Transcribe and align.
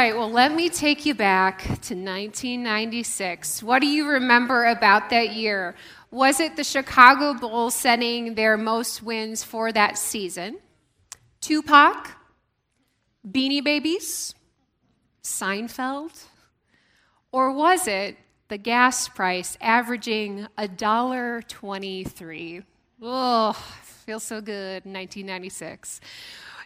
right, 0.00 0.16
well, 0.16 0.30
let 0.30 0.54
me 0.54 0.70
take 0.70 1.04
you 1.04 1.14
back 1.14 1.62
to 1.62 1.94
1996. 1.94 3.62
What 3.62 3.80
do 3.80 3.86
you 3.86 4.08
remember 4.08 4.64
about 4.64 5.10
that 5.10 5.34
year? 5.34 5.74
Was 6.10 6.40
it 6.40 6.56
the 6.56 6.64
Chicago 6.64 7.34
Bulls 7.34 7.74
setting 7.74 8.34
their 8.34 8.56
most 8.56 9.02
wins 9.02 9.44
for 9.44 9.70
that 9.72 9.98
season? 9.98 10.56
Tupac? 11.42 12.16
Beanie 13.30 13.62
Babies? 13.62 14.34
Seinfeld? 15.22 16.24
Or 17.30 17.52
was 17.52 17.86
it 17.86 18.16
the 18.48 18.56
gas 18.56 19.06
price 19.06 19.58
averaging 19.60 20.46
$1.23? 20.56 22.64
Oh, 23.02 23.52
feels 24.06 24.24
so 24.24 24.40
good 24.40 24.86
1996. 24.86 26.00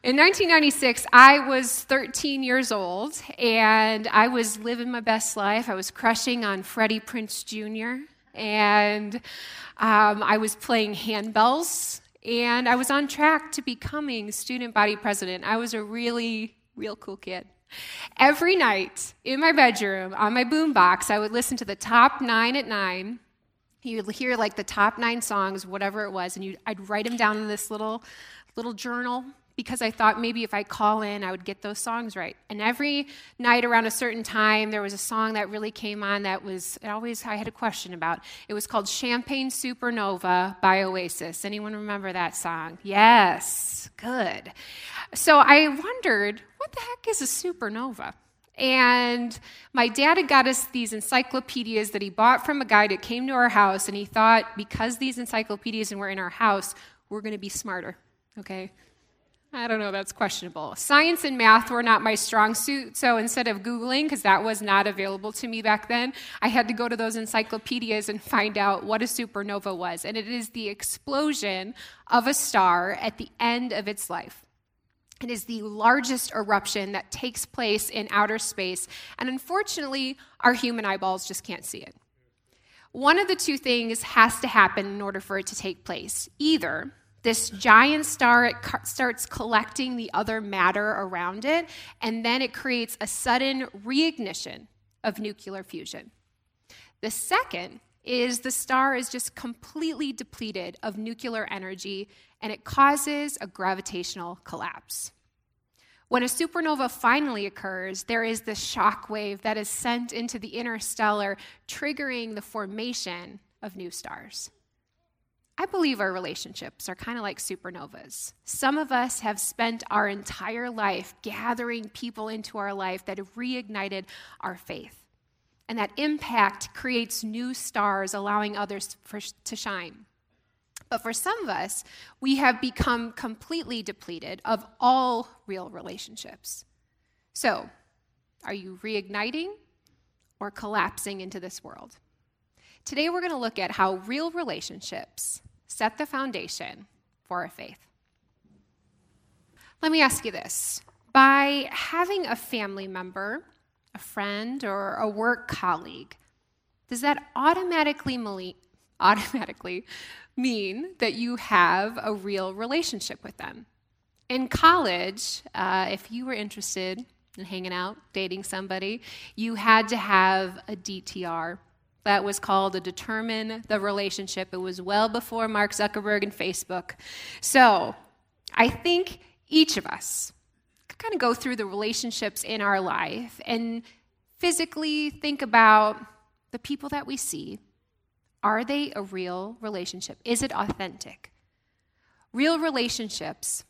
In 0.05 0.19
1996, 0.19 1.07
I 1.15 1.39
was 1.49 1.85
13 1.85 2.43
years 2.43 2.71
old 2.71 3.23
and 3.39 4.07
I 4.09 4.29
was 4.29 4.59
living 4.59 4.91
my 4.91 5.01
best 5.01 5.35
life. 5.35 5.71
I 5.71 5.75
was 5.75 5.91
crushing 5.91 6.45
on 6.45 6.63
Freddie 6.63 7.01
Prinze 7.01 7.43
Jr. 7.43 8.05
and 8.35 9.15
um, 9.79 10.23
I 10.23 10.37
was 10.37 10.57
playing 10.57 10.95
handbells 10.95 12.03
and 12.23 12.69
I 12.69 12.77
was 12.77 12.91
on 12.91 13.09
track 13.09 13.51
to 13.53 13.63
becoming 13.63 14.31
student 14.31 14.75
body 14.75 14.95
president. 14.95 15.43
I 15.45 15.57
was 15.57 15.73
a 15.73 15.83
really, 15.83 16.55
real 16.77 16.97
cool 16.97 17.17
kid. 17.17 17.47
Every 18.19 18.57
night 18.57 19.15
in 19.25 19.41
my 19.41 19.53
bedroom 19.53 20.13
on 20.13 20.35
my 20.35 20.45
boombox, 20.45 21.09
I 21.09 21.19
would 21.19 21.33
listen 21.33 21.57
to 21.57 21.65
the 21.65 21.77
top 21.77 22.21
nine 22.21 22.57
at 22.57 22.69
nine. 22.69 23.21
You'd 23.81 24.11
hear 24.11 24.37
like 24.37 24.55
the 24.55 24.65
top 24.65 24.99
nine 24.99 25.23
songs, 25.23 25.67
whatever 25.67 26.05
it 26.05 26.11
was, 26.11 26.37
and 26.37 26.59
I'd 26.67 26.91
write 26.91 27.07
them 27.07 27.17
down 27.17 27.39
in 27.39 27.49
this 27.49 27.71
little 27.71 28.05
little 28.55 28.75
journal 28.75 29.25
because 29.57 29.81
I 29.81 29.91
thought 29.91 30.21
maybe 30.21 30.43
if 30.43 30.53
I 30.53 30.63
call 30.63 31.03
in, 31.03 31.23
I 31.23 31.31
would 31.31 31.45
get 31.45 31.63
those 31.63 31.79
songs 31.79 32.17
right. 32.17 32.37
And 32.49 32.61
every 32.61 33.07
night 33.39 33.65
around 33.65 33.87
a 33.87 33.91
certain 33.91 34.23
time, 34.23 34.71
there 34.71 34.83
was 34.83 34.93
a 34.93 34.99
song 34.99 35.35
that 35.35 35.49
really 35.49 35.71
came 35.71 36.03
on 36.03 36.23
that 36.23 36.45
was 36.45 36.79
always 36.85 37.25
I 37.25 37.37
had 37.37 37.49
a 37.49 37.53
question 37.53 37.95
about. 37.95 38.21
It 38.49 38.55
was 38.55 38.67
called 38.67 38.89
Champagne 38.89 39.51
Supernova 39.51 40.61
by 40.61 40.83
Oasis. 40.83 41.45
Anyone 41.45 41.75
remember 41.75 42.13
that 42.13 42.37
song? 42.37 42.79
Yes, 42.83 43.91
good. 43.97 44.53
So 45.15 45.39
I 45.39 45.69
wondered, 45.69 46.41
what 46.59 46.73
the 46.73 46.81
heck 46.81 47.09
is 47.09 47.23
a 47.23 47.27
supernova? 47.27 48.15
And 48.57 49.37
my 49.73 49.89
dad 49.89 50.17
had 50.17 50.29
got 50.29 50.47
us 50.47 50.65
these 50.67 50.93
encyclopedias 50.93 51.91
that 51.91 52.03
he 52.03 52.11
bought 52.11 52.47
from 52.47 52.61
a 52.61 52.65
guy 52.65 52.87
that 52.87 53.03
came 53.03 53.27
to 53.27 53.33
our 53.33 53.49
house, 53.49 53.89
and 53.89 53.97
he 53.97 54.05
thought 54.05 54.57
because 54.57 54.99
these 54.99 55.19
encyclopedias 55.19 55.93
were 55.95 56.09
in 56.09 56.19
our 56.19 56.31
house, 56.31 56.75
we're 57.09 57.21
going 57.21 57.33
to 57.33 57.39
be 57.39 57.49
smarter. 57.49 57.97
Okay? 58.39 58.71
I 59.57 59.69
don't 59.69 59.79
know, 59.79 59.93
that's 59.93 60.11
questionable. 60.11 60.75
Science 60.75 61.23
and 61.23 61.39
math 61.39 61.71
were 61.71 61.83
not 61.83 62.03
my 62.03 62.17
strong 62.17 62.55
suit, 62.55 62.97
so 62.97 63.19
instead 63.19 63.47
of 63.47 63.63
Googling, 63.63 64.03
because 64.03 64.23
that 64.23 64.43
was 64.43 64.61
not 64.61 64.89
available 64.89 65.31
to 65.33 65.47
me 65.47 65.63
back 65.63 65.87
then, 65.87 66.13
I 66.43 66.49
had 66.49 66.67
to 66.69 66.75
go 66.75 66.89
to 66.89 66.97
those 66.97 67.15
encyclopedias 67.15 68.09
and 68.09 68.21
find 68.21 68.59
out 68.59 68.85
what 68.85 69.01
a 69.01 69.05
supernova 69.05 69.77
was. 69.77 70.05
And 70.05 70.17
it 70.17 70.27
is 70.27 70.51
the 70.51 70.69
explosion 70.69 71.75
of 72.09 72.27
a 72.27 72.35
star 72.35 72.99
at 73.01 73.17
the 73.17 73.29
end 73.39 73.73
of 73.73 73.87
its 73.87 74.11
life. 74.11 74.45
It 75.23 75.31
is 75.31 75.45
the 75.45 75.63
largest 75.63 76.33
eruption 76.35 76.91
that 76.93 77.13
takes 77.13 77.47
place 77.47 77.89
in 77.89 78.09
outer 78.11 78.41
space, 78.41 78.89
and 79.19 79.29
unfortunately, 79.29 80.19
our 80.41 80.55
human 80.55 80.85
eyeballs 80.85 81.29
just 81.29 81.45
can't 81.45 81.65
see 81.65 81.79
it. 81.79 81.95
One 82.91 83.21
of 83.21 83.29
the 83.29 83.37
two 83.37 83.57
things 83.57 84.03
has 84.03 84.41
to 84.41 84.49
happen 84.49 84.87
in 84.87 85.01
order 85.01 85.21
for 85.21 85.39
it 85.39 85.47
to 85.47 85.57
take 85.57 85.85
place. 85.85 86.29
Either 86.41 86.93
this 87.25 87.51
giant 87.51 88.07
star 88.07 88.47
it 88.47 88.57
starts 88.85 89.27
collecting 89.27 89.97
the 89.97 90.11
other 90.15 90.41
matter 90.41 90.91
around 90.91 91.45
it, 91.45 91.69
and 92.01 92.25
then 92.25 92.41
it 92.43 92.55
creates 92.55 92.97
a 93.01 93.07
sudden 93.07 93.67
reignition 93.85 94.69
of 95.03 95.19
nuclear 95.19 95.65
fusion. 95.65 96.11
The 97.01 97.11
second 97.11 97.81
is 98.05 98.41
the 98.41 98.51
star 98.51 98.95
is 98.95 99.09
just 99.09 99.35
completely 99.35 100.13
depleted 100.13 100.77
of 100.83 100.99
nuclear 100.99 101.47
energy 101.51 102.09
and 102.43 102.53
it 102.53 102.65
causes 102.65 103.39
a 103.41 103.47
gravitational 103.47 104.39
collapse. 104.45 105.11
When 106.09 106.23
a 106.23 106.27
supernova 106.27 106.91
finally 106.91 107.47
occurs, 107.47 108.03
there 108.03 108.23
is 108.23 108.43
this 108.43 108.63
shock 108.63 109.09
wave 109.09 109.41
that 109.43 109.57
is 109.57 109.69
sent 109.69 110.13
into 110.13 110.39
the 110.39 110.49
interstellar, 110.49 111.39
triggering 111.67 112.35
the 112.35 112.43
formation 112.43 113.41
of 113.63 113.77
new 113.77 113.91
stars. 113.91 114.51
I 115.57 115.67
believe 115.67 116.01
our 116.01 116.13
relationships 116.13 116.89
are 116.89 116.97
kind 116.97 117.17
of 117.17 117.23
like 117.23 117.39
supernovas. 117.39 118.33
Some 118.45 118.77
of 118.77 118.91
us 118.91 119.21
have 119.21 119.39
spent 119.39 119.85
our 119.91 120.09
entire 120.09 120.69
life 120.69 121.15
gathering 121.23 121.89
people 121.91 122.29
into 122.29 122.59
our 122.59 122.75
life 122.75 123.05
that 123.05 123.19
have 123.19 123.33
reignited 123.35 124.05
our 124.41 124.57
faith. 124.57 125.05
And 125.69 125.79
that 125.79 125.93
impact 125.97 126.75
creates 126.75 127.23
new 127.23 127.55
stars, 127.55 128.15
allowing 128.15 128.57
others 128.57 128.97
for, 129.05 129.21
to 129.21 129.57
shine. 129.57 130.07
But 130.91 131.03
for 131.03 131.13
some 131.13 131.41
of 131.43 131.49
us, 131.49 131.85
we 132.21 132.37
have 132.37 132.61
become 132.61 133.13
completely 133.13 133.83
depleted 133.83 134.43
of 134.45 134.67
all 134.81 135.29
real 135.47 135.71
relationships. 135.71 136.65
So, 137.33 137.69
are 138.45 138.55
you 138.55 138.79
reigniting 138.83 139.53
or 140.41 140.51
collapsing 140.51 141.21
into 141.21 141.41
this 141.41 141.65
world? 141.65 141.99
Today, 142.85 143.09
we're 143.09 143.21
going 143.21 143.33
to 143.33 143.39
look 143.39 143.59
at 143.59 143.71
how 143.71 143.95
real 143.95 144.31
relationships 144.31 145.41
set 145.67 145.97
the 145.97 146.05
foundation 146.05 146.87
for 147.23 147.41
our 147.41 147.49
faith. 147.49 147.79
Let 149.81 149.91
me 149.91 150.03
ask 150.03 150.25
you 150.27 150.31
this 150.31 150.83
by 151.11 151.69
having 151.71 152.27
a 152.27 152.37
family 152.37 152.87
member, 152.87 153.45
a 153.95 153.99
friend, 153.99 154.63
or 154.65 154.97
a 154.97 155.09
work 155.09 155.49
colleague, 155.49 156.15
does 156.89 157.01
that 157.01 157.25
automatically, 157.35 158.57
automatically 159.01 159.87
mean 160.37 160.95
that 160.99 161.15
you 161.15 161.37
have 161.37 161.99
a 162.03 162.13
real 162.13 162.53
relationship 162.53 163.25
with 163.25 163.39
them? 163.39 163.65
In 164.29 164.49
college, 164.49 165.43
uh, 165.55 165.89
if 165.91 166.13
you 166.13 166.27
were 166.27 166.35
interested 166.35 167.03
in 167.39 167.45
hanging 167.47 167.73
out, 167.73 167.97
dating 168.13 168.45
somebody, 168.45 169.01
you 169.37 169.55
had 169.55 169.89
to 169.89 169.97
have 169.97 170.59
a 170.69 170.77
DTR 170.77 171.59
that 172.05 172.23
was 172.23 172.39
called 172.39 172.77
a 172.77 172.81
determine 172.81 173.65
the 173.69 173.81
relationship. 173.81 174.49
It 174.53 174.59
was 174.59 174.81
well 174.81 175.09
before 175.09 175.49
Mark 175.49 175.73
Zuckerberg 175.73 176.23
and 176.23 176.33
Facebook. 176.33 176.93
So 177.41 177.95
I 178.55 178.69
think 178.69 179.21
each 179.49 179.77
of 179.77 179.87
us 179.87 180.33
could 180.89 180.99
kind 180.99 181.15
of 181.15 181.21
go 181.21 181.35
through 181.35 181.57
the 181.57 181.67
relationships 181.67 182.45
in 182.45 182.61
our 182.61 182.81
life 182.81 183.41
and 183.47 183.83
physically 184.39 185.11
think 185.11 185.43
about 185.43 185.97
the 186.51 186.59
people 186.59 186.89
that 186.91 187.07
we 187.07 187.17
see. 187.17 187.59
Are 188.43 188.65
they 188.65 188.93
a 188.95 189.03
real 189.03 189.57
relationship? 189.61 190.19
Is 190.25 190.43
it 190.43 190.55
authentic? 190.55 191.33
Real 192.33 192.59
relationships, 192.59 193.65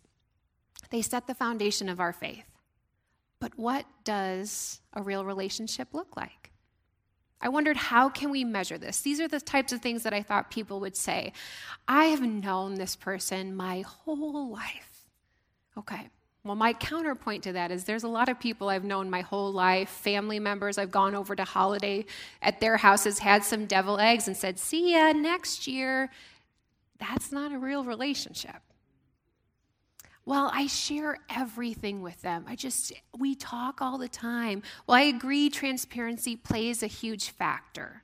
they 0.90 1.02
set 1.02 1.26
the 1.26 1.34
foundation 1.34 1.88
of 1.88 2.00
our 2.00 2.12
faith. 2.12 2.46
But 3.38 3.52
what 3.56 3.84
does 4.04 4.80
a 4.92 5.02
real 5.02 5.24
relationship 5.24 5.88
look 5.92 6.16
like? 6.16 6.43
I 7.44 7.48
wondered 7.48 7.76
how 7.76 8.08
can 8.08 8.30
we 8.30 8.42
measure 8.42 8.78
this? 8.78 9.02
These 9.02 9.20
are 9.20 9.28
the 9.28 9.38
types 9.38 9.70
of 9.70 9.82
things 9.82 10.02
that 10.04 10.14
I 10.14 10.22
thought 10.22 10.50
people 10.50 10.80
would 10.80 10.96
say. 10.96 11.34
I 11.86 12.06
have 12.06 12.22
known 12.22 12.76
this 12.76 12.96
person 12.96 13.54
my 13.54 13.82
whole 13.82 14.48
life. 14.50 15.06
Okay. 15.76 16.08
Well, 16.42 16.56
my 16.56 16.72
counterpoint 16.72 17.42
to 17.44 17.52
that 17.52 17.70
is 17.70 17.84
there's 17.84 18.02
a 18.02 18.08
lot 18.08 18.30
of 18.30 18.40
people 18.40 18.70
I've 18.70 18.84
known 18.84 19.10
my 19.10 19.20
whole 19.20 19.52
life, 19.52 19.90
family 19.90 20.38
members 20.38 20.78
I've 20.78 20.90
gone 20.90 21.14
over 21.14 21.36
to 21.36 21.44
holiday 21.44 22.06
at 22.40 22.60
their 22.60 22.78
houses, 22.78 23.18
had 23.18 23.44
some 23.44 23.66
devil 23.66 23.98
eggs, 23.98 24.26
and 24.26 24.36
said, 24.36 24.58
See 24.58 24.92
ya 24.92 25.12
next 25.12 25.66
year. 25.66 26.10
That's 26.98 27.30
not 27.30 27.52
a 27.52 27.58
real 27.58 27.84
relationship. 27.84 28.62
Well, 30.26 30.50
I 30.54 30.66
share 30.66 31.18
everything 31.28 32.00
with 32.00 32.22
them. 32.22 32.46
I 32.48 32.56
just, 32.56 32.92
we 33.18 33.34
talk 33.34 33.82
all 33.82 33.98
the 33.98 34.08
time. 34.08 34.62
Well, 34.86 34.96
I 34.96 35.02
agree 35.02 35.50
transparency 35.50 36.34
plays 36.34 36.82
a 36.82 36.86
huge 36.86 37.30
factor. 37.30 38.02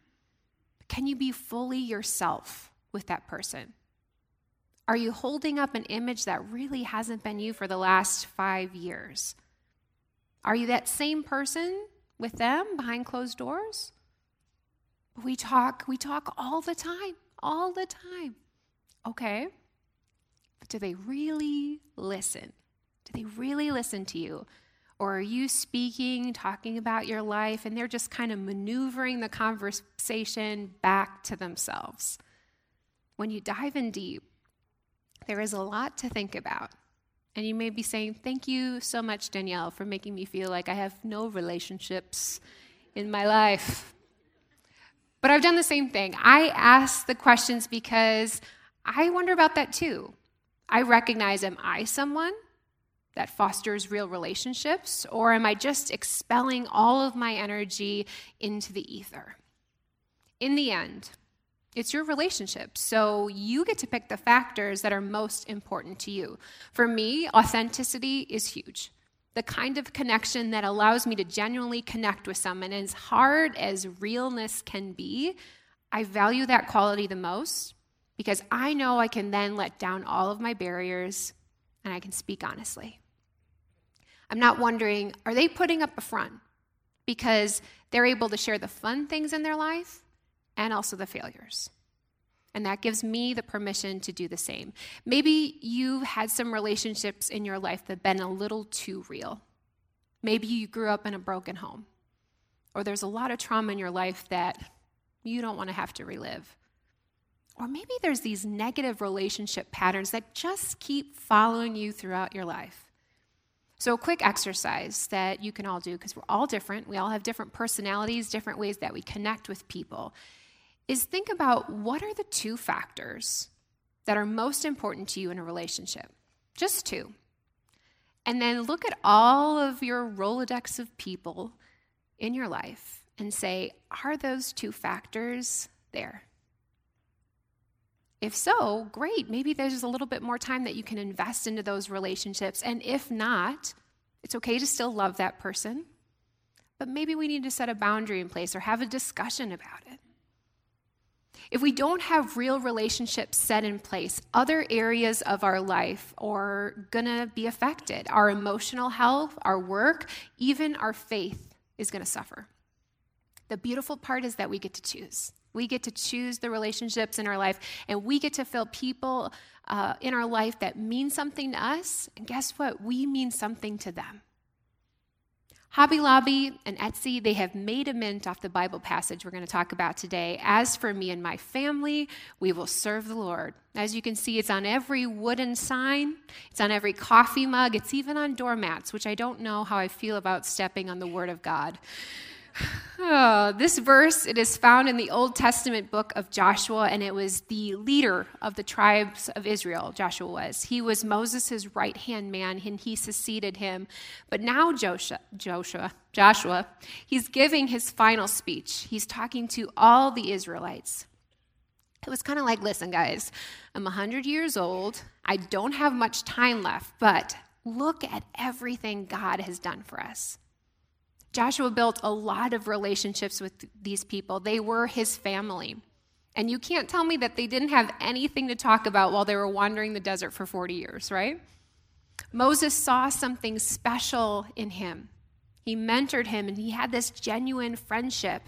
Can 0.88 1.06
you 1.06 1.16
be 1.16 1.32
fully 1.32 1.78
yourself 1.78 2.70
with 2.92 3.06
that 3.06 3.26
person? 3.26 3.72
Are 4.86 4.96
you 4.96 5.12
holding 5.12 5.58
up 5.58 5.74
an 5.74 5.84
image 5.84 6.24
that 6.24 6.44
really 6.50 6.82
hasn't 6.82 7.22
been 7.22 7.38
you 7.38 7.52
for 7.52 7.66
the 7.66 7.76
last 7.76 8.26
five 8.26 8.74
years? 8.74 9.34
Are 10.44 10.56
you 10.56 10.66
that 10.66 10.88
same 10.88 11.22
person 11.22 11.86
with 12.18 12.32
them 12.32 12.76
behind 12.76 13.06
closed 13.06 13.38
doors? 13.38 13.92
We 15.22 15.36
talk, 15.36 15.84
we 15.86 15.96
talk 15.96 16.34
all 16.36 16.60
the 16.60 16.74
time, 16.74 17.14
all 17.42 17.72
the 17.72 17.86
time. 17.86 18.34
Okay. 19.06 19.48
Do 20.68 20.78
they 20.78 20.94
really 20.94 21.80
listen? 21.96 22.52
Do 23.04 23.12
they 23.12 23.24
really 23.24 23.70
listen 23.70 24.04
to 24.06 24.18
you? 24.18 24.46
Or 24.98 25.16
are 25.16 25.20
you 25.20 25.48
speaking, 25.48 26.32
talking 26.34 26.76
about 26.76 27.06
your 27.06 27.22
life, 27.22 27.64
and 27.64 27.76
they're 27.76 27.88
just 27.88 28.10
kind 28.10 28.30
of 28.30 28.38
maneuvering 28.38 29.20
the 29.20 29.30
conversation 29.30 30.74
back 30.82 31.22
to 31.24 31.36
themselves? 31.36 32.18
When 33.16 33.30
you 33.30 33.40
dive 33.40 33.76
in 33.76 33.90
deep, 33.90 34.22
there 35.26 35.40
is 35.40 35.52
a 35.52 35.62
lot 35.62 35.96
to 35.98 36.08
think 36.08 36.34
about. 36.34 36.70
And 37.34 37.46
you 37.46 37.54
may 37.54 37.70
be 37.70 37.82
saying, 37.82 38.14
Thank 38.22 38.46
you 38.48 38.80
so 38.80 39.00
much, 39.00 39.30
Danielle, 39.30 39.70
for 39.70 39.84
making 39.84 40.14
me 40.14 40.24
feel 40.24 40.50
like 40.50 40.68
I 40.68 40.74
have 40.74 41.02
no 41.04 41.28
relationships 41.28 42.40
in 42.94 43.10
my 43.10 43.26
life. 43.26 43.94
But 45.22 45.30
I've 45.30 45.42
done 45.42 45.56
the 45.56 45.62
same 45.62 45.90
thing. 45.90 46.14
I 46.22 46.48
ask 46.48 47.06
the 47.06 47.14
questions 47.14 47.66
because 47.66 48.40
I 48.84 49.10
wonder 49.10 49.32
about 49.32 49.54
that 49.54 49.72
too. 49.72 50.12
I 50.70 50.82
recognize, 50.82 51.44
am 51.44 51.58
I 51.62 51.84
someone 51.84 52.32
that 53.16 53.36
fosters 53.36 53.90
real 53.90 54.08
relationships, 54.08 55.04
or 55.10 55.32
am 55.32 55.44
I 55.44 55.54
just 55.54 55.90
expelling 55.90 56.66
all 56.68 57.04
of 57.04 57.16
my 57.16 57.34
energy 57.34 58.06
into 58.38 58.72
the 58.72 58.96
ether? 58.96 59.36
In 60.38 60.54
the 60.54 60.70
end, 60.70 61.10
it's 61.74 61.92
your 61.92 62.04
relationship. 62.04 62.78
So 62.78 63.28
you 63.28 63.64
get 63.64 63.78
to 63.78 63.86
pick 63.86 64.08
the 64.08 64.16
factors 64.16 64.82
that 64.82 64.92
are 64.92 65.00
most 65.00 65.48
important 65.48 65.98
to 66.00 66.10
you. 66.10 66.38
For 66.72 66.86
me, 66.86 67.28
authenticity 67.30 68.20
is 68.30 68.46
huge. 68.48 68.92
The 69.34 69.42
kind 69.42 69.76
of 69.76 69.92
connection 69.92 70.50
that 70.50 70.64
allows 70.64 71.06
me 71.06 71.14
to 71.16 71.24
genuinely 71.24 71.82
connect 71.82 72.26
with 72.26 72.36
someone, 72.36 72.72
as 72.72 72.92
hard 72.92 73.56
as 73.56 73.86
realness 74.00 74.62
can 74.62 74.92
be, 74.92 75.36
I 75.92 76.04
value 76.04 76.46
that 76.46 76.68
quality 76.68 77.06
the 77.06 77.16
most 77.16 77.74
because 78.20 78.42
I 78.50 78.74
know 78.74 79.00
I 79.00 79.08
can 79.08 79.30
then 79.30 79.56
let 79.56 79.78
down 79.78 80.04
all 80.04 80.30
of 80.30 80.42
my 80.42 80.52
barriers 80.52 81.32
and 81.86 81.94
I 81.94 82.00
can 82.00 82.12
speak 82.12 82.44
honestly. 82.44 83.00
I'm 84.28 84.38
not 84.38 84.58
wondering, 84.58 85.14
are 85.24 85.32
they 85.32 85.48
putting 85.48 85.80
up 85.80 85.92
a 85.96 86.02
front? 86.02 86.34
Because 87.06 87.62
they're 87.90 88.04
able 88.04 88.28
to 88.28 88.36
share 88.36 88.58
the 88.58 88.68
fun 88.68 89.06
things 89.06 89.32
in 89.32 89.42
their 89.42 89.56
life 89.56 90.02
and 90.58 90.70
also 90.70 90.96
the 90.96 91.06
failures. 91.06 91.70
And 92.52 92.66
that 92.66 92.82
gives 92.82 93.02
me 93.02 93.32
the 93.32 93.42
permission 93.42 94.00
to 94.00 94.12
do 94.12 94.28
the 94.28 94.36
same. 94.36 94.74
Maybe 95.06 95.56
you've 95.62 96.02
had 96.02 96.30
some 96.30 96.52
relationships 96.52 97.30
in 97.30 97.46
your 97.46 97.58
life 97.58 97.86
that 97.86 97.94
have 97.94 98.02
been 98.02 98.20
a 98.20 98.30
little 98.30 98.64
too 98.64 99.02
real. 99.08 99.40
Maybe 100.22 100.46
you 100.46 100.66
grew 100.66 100.90
up 100.90 101.06
in 101.06 101.14
a 101.14 101.18
broken 101.18 101.56
home, 101.56 101.86
or 102.74 102.84
there's 102.84 103.00
a 103.00 103.06
lot 103.06 103.30
of 103.30 103.38
trauma 103.38 103.72
in 103.72 103.78
your 103.78 103.90
life 103.90 104.26
that 104.28 104.58
you 105.22 105.40
don't 105.40 105.56
want 105.56 105.70
to 105.70 105.74
have 105.74 105.94
to 105.94 106.04
relive. 106.04 106.54
Or 107.60 107.68
maybe 107.68 107.92
there's 108.00 108.22
these 108.22 108.46
negative 108.46 109.02
relationship 109.02 109.70
patterns 109.70 110.12
that 110.12 110.34
just 110.34 110.80
keep 110.80 111.14
following 111.14 111.76
you 111.76 111.92
throughout 111.92 112.34
your 112.34 112.46
life. 112.46 112.86
So, 113.78 113.94
a 113.94 113.98
quick 113.98 114.24
exercise 114.24 115.06
that 115.08 115.42
you 115.42 115.52
can 115.52 115.66
all 115.66 115.78
do, 115.78 115.92
because 115.92 116.16
we're 116.16 116.22
all 116.28 116.46
different, 116.46 116.88
we 116.88 116.96
all 116.96 117.10
have 117.10 117.22
different 117.22 117.52
personalities, 117.52 118.30
different 118.30 118.58
ways 118.58 118.78
that 118.78 118.94
we 118.94 119.02
connect 119.02 119.48
with 119.48 119.68
people, 119.68 120.14
is 120.88 121.04
think 121.04 121.30
about 121.30 121.70
what 121.70 122.02
are 122.02 122.14
the 122.14 122.24
two 122.24 122.56
factors 122.56 123.50
that 124.06 124.16
are 124.16 124.26
most 124.26 124.64
important 124.64 125.08
to 125.10 125.20
you 125.20 125.30
in 125.30 125.38
a 125.38 125.44
relationship? 125.44 126.10
Just 126.56 126.86
two. 126.86 127.12
And 128.24 128.40
then 128.40 128.62
look 128.62 128.86
at 128.86 128.98
all 129.04 129.58
of 129.58 129.82
your 129.82 130.08
Rolodex 130.08 130.78
of 130.78 130.96
people 130.96 131.52
in 132.18 132.34
your 132.34 132.48
life 132.48 133.02
and 133.18 133.32
say, 133.32 133.72
are 134.04 134.16
those 134.16 134.52
two 134.52 134.72
factors 134.72 135.68
there? 135.92 136.22
If 138.20 138.36
so, 138.36 138.88
great. 138.92 139.30
Maybe 139.30 139.54
there's 139.54 139.82
a 139.82 139.88
little 139.88 140.06
bit 140.06 140.22
more 140.22 140.38
time 140.38 140.64
that 140.64 140.74
you 140.74 140.82
can 140.82 140.98
invest 140.98 141.46
into 141.46 141.62
those 141.62 141.88
relationships. 141.88 142.62
And 142.62 142.82
if 142.82 143.10
not, 143.10 143.72
it's 144.22 144.34
okay 144.34 144.58
to 144.58 144.66
still 144.66 144.92
love 144.92 145.16
that 145.16 145.38
person, 145.38 145.86
but 146.78 146.88
maybe 146.88 147.14
we 147.14 147.28
need 147.28 147.44
to 147.44 147.50
set 147.50 147.68
a 147.68 147.74
boundary 147.74 148.20
in 148.20 148.28
place 148.28 148.54
or 148.54 148.60
have 148.60 148.82
a 148.82 148.86
discussion 148.86 149.52
about 149.52 149.80
it. 149.90 149.98
If 151.50 151.62
we 151.62 151.72
don't 151.72 152.02
have 152.02 152.36
real 152.36 152.60
relationships 152.60 153.36
set 153.38 153.64
in 153.64 153.78
place, 153.78 154.20
other 154.32 154.64
areas 154.70 155.22
of 155.22 155.42
our 155.42 155.60
life 155.60 156.14
are 156.18 156.86
going 156.90 157.06
to 157.06 157.30
be 157.34 157.46
affected. 157.46 158.06
Our 158.10 158.30
emotional 158.30 158.90
health, 158.90 159.36
our 159.42 159.58
work, 159.58 160.08
even 160.38 160.76
our 160.76 160.92
faith 160.92 161.54
is 161.76 161.90
going 161.90 162.04
to 162.04 162.10
suffer. 162.10 162.46
The 163.48 163.56
beautiful 163.56 163.96
part 163.96 164.24
is 164.24 164.36
that 164.36 164.48
we 164.48 164.60
get 164.60 164.74
to 164.74 164.82
choose. 164.82 165.32
We 165.52 165.66
get 165.66 165.82
to 165.84 165.90
choose 165.90 166.38
the 166.38 166.50
relationships 166.50 167.18
in 167.18 167.26
our 167.26 167.38
life, 167.38 167.58
and 167.88 168.04
we 168.04 168.18
get 168.18 168.34
to 168.34 168.44
fill 168.44 168.66
people 168.66 169.32
uh, 169.68 169.94
in 170.00 170.14
our 170.14 170.26
life 170.26 170.58
that 170.60 170.78
mean 170.78 171.10
something 171.10 171.52
to 171.52 171.64
us. 171.64 172.08
And 172.16 172.26
guess 172.26 172.52
what? 172.52 172.82
We 172.82 173.06
mean 173.06 173.30
something 173.30 173.78
to 173.78 173.92
them. 173.92 174.22
Hobby 175.74 176.00
Lobby 176.00 176.58
and 176.66 176.76
Etsy, 176.78 177.22
they 177.22 177.34
have 177.34 177.54
made 177.54 177.86
a 177.86 177.94
mint 177.94 178.26
off 178.26 178.40
the 178.40 178.48
Bible 178.48 178.80
passage 178.80 179.24
we're 179.24 179.30
going 179.30 179.44
to 179.44 179.50
talk 179.50 179.70
about 179.70 179.96
today. 179.96 180.40
As 180.42 180.74
for 180.74 180.92
me 180.92 181.12
and 181.12 181.22
my 181.22 181.36
family, 181.36 182.08
we 182.40 182.50
will 182.50 182.66
serve 182.66 183.06
the 183.06 183.14
Lord. 183.14 183.54
As 183.76 183.94
you 183.94 184.02
can 184.02 184.16
see, 184.16 184.40
it's 184.40 184.50
on 184.50 184.66
every 184.66 185.06
wooden 185.06 185.54
sign, 185.54 186.16
it's 186.50 186.60
on 186.60 186.72
every 186.72 186.92
coffee 186.92 187.46
mug, 187.46 187.76
it's 187.76 187.94
even 187.94 188.16
on 188.16 188.34
doormats, 188.34 188.92
which 188.92 189.06
I 189.06 189.14
don't 189.14 189.38
know 189.38 189.62
how 189.62 189.78
I 189.78 189.86
feel 189.86 190.16
about 190.16 190.44
stepping 190.44 190.90
on 190.90 190.98
the 190.98 191.06
Word 191.06 191.28
of 191.28 191.40
God. 191.40 191.78
Oh, 192.98 193.52
this 193.58 193.78
verse 193.78 194.26
it 194.26 194.38
is 194.38 194.56
found 194.56 194.88
in 194.88 194.96
the 194.96 195.10
Old 195.10 195.34
Testament 195.34 195.90
book 195.90 196.12
of 196.16 196.30
Joshua, 196.30 196.88
and 196.88 197.02
it 197.02 197.14
was 197.14 197.42
the 197.42 197.76
leader 197.76 198.26
of 198.42 198.54
the 198.54 198.62
tribes 198.62 199.28
of 199.30 199.46
Israel. 199.46 199.92
Joshua 199.92 200.26
was. 200.26 200.64
He 200.64 200.80
was 200.80 201.04
Moses' 201.04 201.74
right 201.74 201.96
hand 201.96 202.30
man, 202.30 202.60
and 202.64 202.78
he 202.78 202.96
succeeded 202.96 203.56
him. 203.56 203.86
But 204.28 204.40
now 204.40 204.72
Joshua, 204.72 205.20
Joshua, 205.36 205.92
Joshua, 206.12 206.66
he's 207.06 207.28
giving 207.28 207.68
his 207.68 207.90
final 207.90 208.28
speech. 208.28 208.86
He's 208.90 209.06
talking 209.06 209.48
to 209.48 209.70
all 209.76 210.10
the 210.10 210.32
Israelites. 210.32 211.06
It 212.06 212.10
was 212.10 212.22
kind 212.22 212.38
of 212.38 212.46
like, 212.46 212.62
listen, 212.62 212.90
guys, 212.90 213.30
I'm 213.74 213.84
100 213.84 214.24
years 214.24 214.56
old. 214.56 215.02
I 215.24 215.36
don't 215.36 215.72
have 215.72 215.92
much 215.92 216.24
time 216.24 216.62
left, 216.62 216.92
but 216.98 217.36
look 217.64 218.04
at 218.04 218.24
everything 218.38 219.04
God 219.04 219.40
has 219.40 219.58
done 219.58 219.82
for 219.82 220.00
us. 220.00 220.38
Joshua 221.32 221.70
built 221.70 222.00
a 222.02 222.10
lot 222.10 222.52
of 222.52 222.66
relationships 222.66 223.40
with 223.40 223.52
these 223.80 224.04
people. 224.04 224.40
They 224.40 224.60
were 224.60 224.86
his 224.86 225.16
family. 225.16 225.76
And 226.36 226.50
you 226.50 226.58
can't 226.58 226.88
tell 226.88 227.04
me 227.04 227.16
that 227.18 227.36
they 227.36 227.46
didn't 227.46 227.70
have 227.70 227.92
anything 228.00 228.48
to 228.48 228.54
talk 228.54 228.86
about 228.86 229.12
while 229.12 229.24
they 229.24 229.36
were 229.36 229.48
wandering 229.48 229.92
the 229.92 230.00
desert 230.00 230.32
for 230.32 230.46
40 230.46 230.74
years, 230.74 231.10
right? 231.10 231.40
Moses 232.32 232.74
saw 232.74 233.08
something 233.08 233.58
special 233.58 234.46
in 234.54 234.70
him. 234.70 235.08
He 235.64 235.76
mentored 235.76 236.28
him 236.28 236.48
and 236.48 236.56
he 236.56 236.70
had 236.70 236.92
this 236.92 237.10
genuine 237.10 237.76
friendship. 237.76 238.42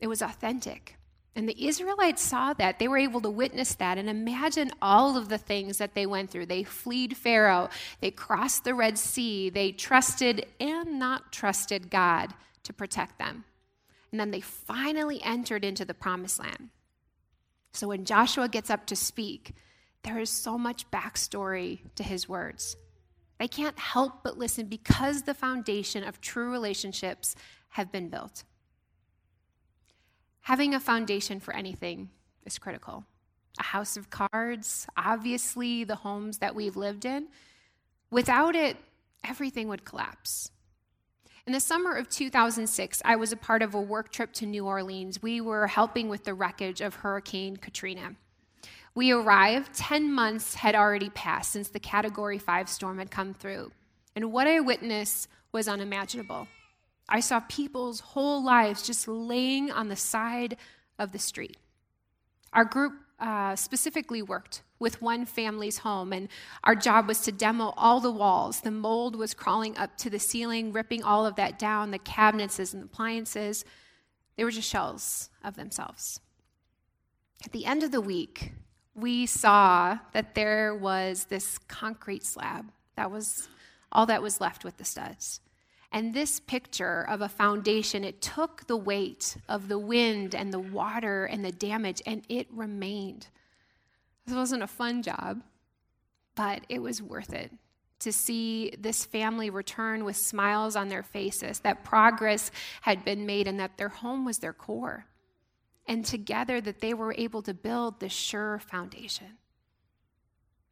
It 0.00 0.06
was 0.06 0.22
authentic. 0.22 0.97
And 1.38 1.48
the 1.48 1.68
Israelites 1.68 2.20
saw 2.20 2.52
that. 2.54 2.80
They 2.80 2.88
were 2.88 2.98
able 2.98 3.20
to 3.20 3.30
witness 3.30 3.76
that 3.76 3.96
and 3.96 4.08
imagine 4.10 4.72
all 4.82 5.16
of 5.16 5.28
the 5.28 5.38
things 5.38 5.78
that 5.78 5.94
they 5.94 6.04
went 6.04 6.30
through. 6.30 6.46
They 6.46 6.64
fled 6.64 7.16
Pharaoh, 7.16 7.68
they 8.00 8.10
crossed 8.10 8.64
the 8.64 8.74
Red 8.74 8.98
Sea, 8.98 9.48
they 9.48 9.70
trusted 9.70 10.46
and 10.58 10.98
not 10.98 11.30
trusted 11.30 11.92
God 11.92 12.34
to 12.64 12.72
protect 12.72 13.20
them. 13.20 13.44
And 14.10 14.18
then 14.18 14.32
they 14.32 14.40
finally 14.40 15.22
entered 15.22 15.64
into 15.64 15.84
the 15.84 15.94
promised 15.94 16.40
land. 16.40 16.70
So 17.72 17.86
when 17.86 18.04
Joshua 18.04 18.48
gets 18.48 18.68
up 18.68 18.86
to 18.86 18.96
speak, 18.96 19.54
there 20.02 20.18
is 20.18 20.30
so 20.30 20.58
much 20.58 20.90
backstory 20.90 21.82
to 21.94 22.02
his 22.02 22.28
words. 22.28 22.76
They 23.38 23.46
can't 23.46 23.78
help 23.78 24.24
but 24.24 24.38
listen 24.38 24.66
because 24.66 25.22
the 25.22 25.34
foundation 25.34 26.02
of 26.02 26.20
true 26.20 26.50
relationships 26.50 27.36
have 27.68 27.92
been 27.92 28.08
built. 28.08 28.42
Having 30.48 30.72
a 30.72 30.80
foundation 30.80 31.40
for 31.40 31.54
anything 31.54 32.08
is 32.46 32.58
critical. 32.58 33.04
A 33.60 33.64
house 33.64 33.98
of 33.98 34.08
cards, 34.08 34.86
obviously, 34.96 35.84
the 35.84 35.96
homes 35.96 36.38
that 36.38 36.54
we've 36.54 36.74
lived 36.74 37.04
in. 37.04 37.28
Without 38.10 38.56
it, 38.56 38.78
everything 39.22 39.68
would 39.68 39.84
collapse. 39.84 40.50
In 41.46 41.52
the 41.52 41.60
summer 41.60 41.94
of 41.94 42.08
2006, 42.08 43.02
I 43.04 43.14
was 43.16 43.30
a 43.30 43.36
part 43.36 43.60
of 43.60 43.74
a 43.74 43.80
work 43.82 44.10
trip 44.10 44.32
to 44.32 44.46
New 44.46 44.64
Orleans. 44.64 45.20
We 45.20 45.42
were 45.42 45.66
helping 45.66 46.08
with 46.08 46.24
the 46.24 46.32
wreckage 46.32 46.80
of 46.80 46.94
Hurricane 46.94 47.58
Katrina. 47.58 48.14
We 48.94 49.10
arrived, 49.12 49.74
10 49.74 50.10
months 50.10 50.54
had 50.54 50.74
already 50.74 51.10
passed 51.10 51.52
since 51.52 51.68
the 51.68 51.78
Category 51.78 52.38
5 52.38 52.70
storm 52.70 53.00
had 53.00 53.10
come 53.10 53.34
through. 53.34 53.70
And 54.16 54.32
what 54.32 54.46
I 54.46 54.60
witnessed 54.60 55.28
was 55.52 55.68
unimaginable. 55.68 56.48
I 57.08 57.20
saw 57.20 57.40
people's 57.40 58.00
whole 58.00 58.44
lives 58.44 58.82
just 58.82 59.08
laying 59.08 59.70
on 59.70 59.88
the 59.88 59.96
side 59.96 60.56
of 60.98 61.12
the 61.12 61.18
street. 61.18 61.56
Our 62.52 62.64
group 62.64 62.92
uh, 63.18 63.56
specifically 63.56 64.22
worked 64.22 64.62
with 64.78 65.02
one 65.02 65.26
family's 65.26 65.78
home, 65.78 66.12
and 66.12 66.28
our 66.62 66.74
job 66.74 67.08
was 67.08 67.20
to 67.20 67.32
demo 67.32 67.74
all 67.76 68.00
the 68.00 68.12
walls. 68.12 68.60
The 68.60 68.70
mold 68.70 69.16
was 69.16 69.34
crawling 69.34 69.76
up 69.76 69.96
to 69.98 70.10
the 70.10 70.20
ceiling, 70.20 70.72
ripping 70.72 71.02
all 71.02 71.26
of 71.26 71.36
that 71.36 71.58
down, 71.58 71.90
the 71.90 71.98
cabinets 71.98 72.58
and 72.72 72.84
appliances. 72.84 73.64
They 74.36 74.44
were 74.44 74.50
just 74.50 74.68
shells 74.68 75.30
of 75.42 75.56
themselves. 75.56 76.20
At 77.44 77.52
the 77.52 77.66
end 77.66 77.82
of 77.82 77.90
the 77.90 78.00
week, 78.00 78.52
we 78.94 79.26
saw 79.26 79.98
that 80.12 80.34
there 80.34 80.74
was 80.74 81.24
this 81.24 81.58
concrete 81.58 82.24
slab. 82.24 82.70
That 82.96 83.10
was 83.10 83.48
all 83.90 84.06
that 84.06 84.22
was 84.22 84.40
left 84.40 84.64
with 84.64 84.76
the 84.76 84.84
studs. 84.84 85.40
And 85.90 86.12
this 86.12 86.38
picture 86.38 87.02
of 87.08 87.22
a 87.22 87.28
foundation, 87.28 88.04
it 88.04 88.20
took 88.20 88.66
the 88.66 88.76
weight 88.76 89.36
of 89.48 89.68
the 89.68 89.78
wind 89.78 90.34
and 90.34 90.52
the 90.52 90.58
water 90.58 91.24
and 91.24 91.44
the 91.44 91.52
damage, 91.52 92.02
and 92.04 92.22
it 92.28 92.46
remained. 92.52 93.28
This 94.26 94.36
wasn't 94.36 94.62
a 94.62 94.66
fun 94.66 95.02
job, 95.02 95.42
but 96.34 96.64
it 96.68 96.80
was 96.80 97.00
worth 97.00 97.32
it 97.32 97.52
to 98.00 98.12
see 98.12 98.72
this 98.78 99.04
family 99.04 99.50
return 99.50 100.04
with 100.04 100.16
smiles 100.16 100.76
on 100.76 100.88
their 100.88 101.02
faces, 101.02 101.60
that 101.60 101.84
progress 101.84 102.50
had 102.82 103.04
been 103.04 103.26
made, 103.26 103.48
and 103.48 103.58
that 103.58 103.76
their 103.76 103.88
home 103.88 104.24
was 104.24 104.38
their 104.38 104.52
core. 104.52 105.06
And 105.86 106.04
together, 106.04 106.60
that 106.60 106.80
they 106.80 106.94
were 106.94 107.14
able 107.16 107.42
to 107.42 107.54
build 107.54 107.98
this 107.98 108.12
sure 108.12 108.58
foundation. 108.60 109.38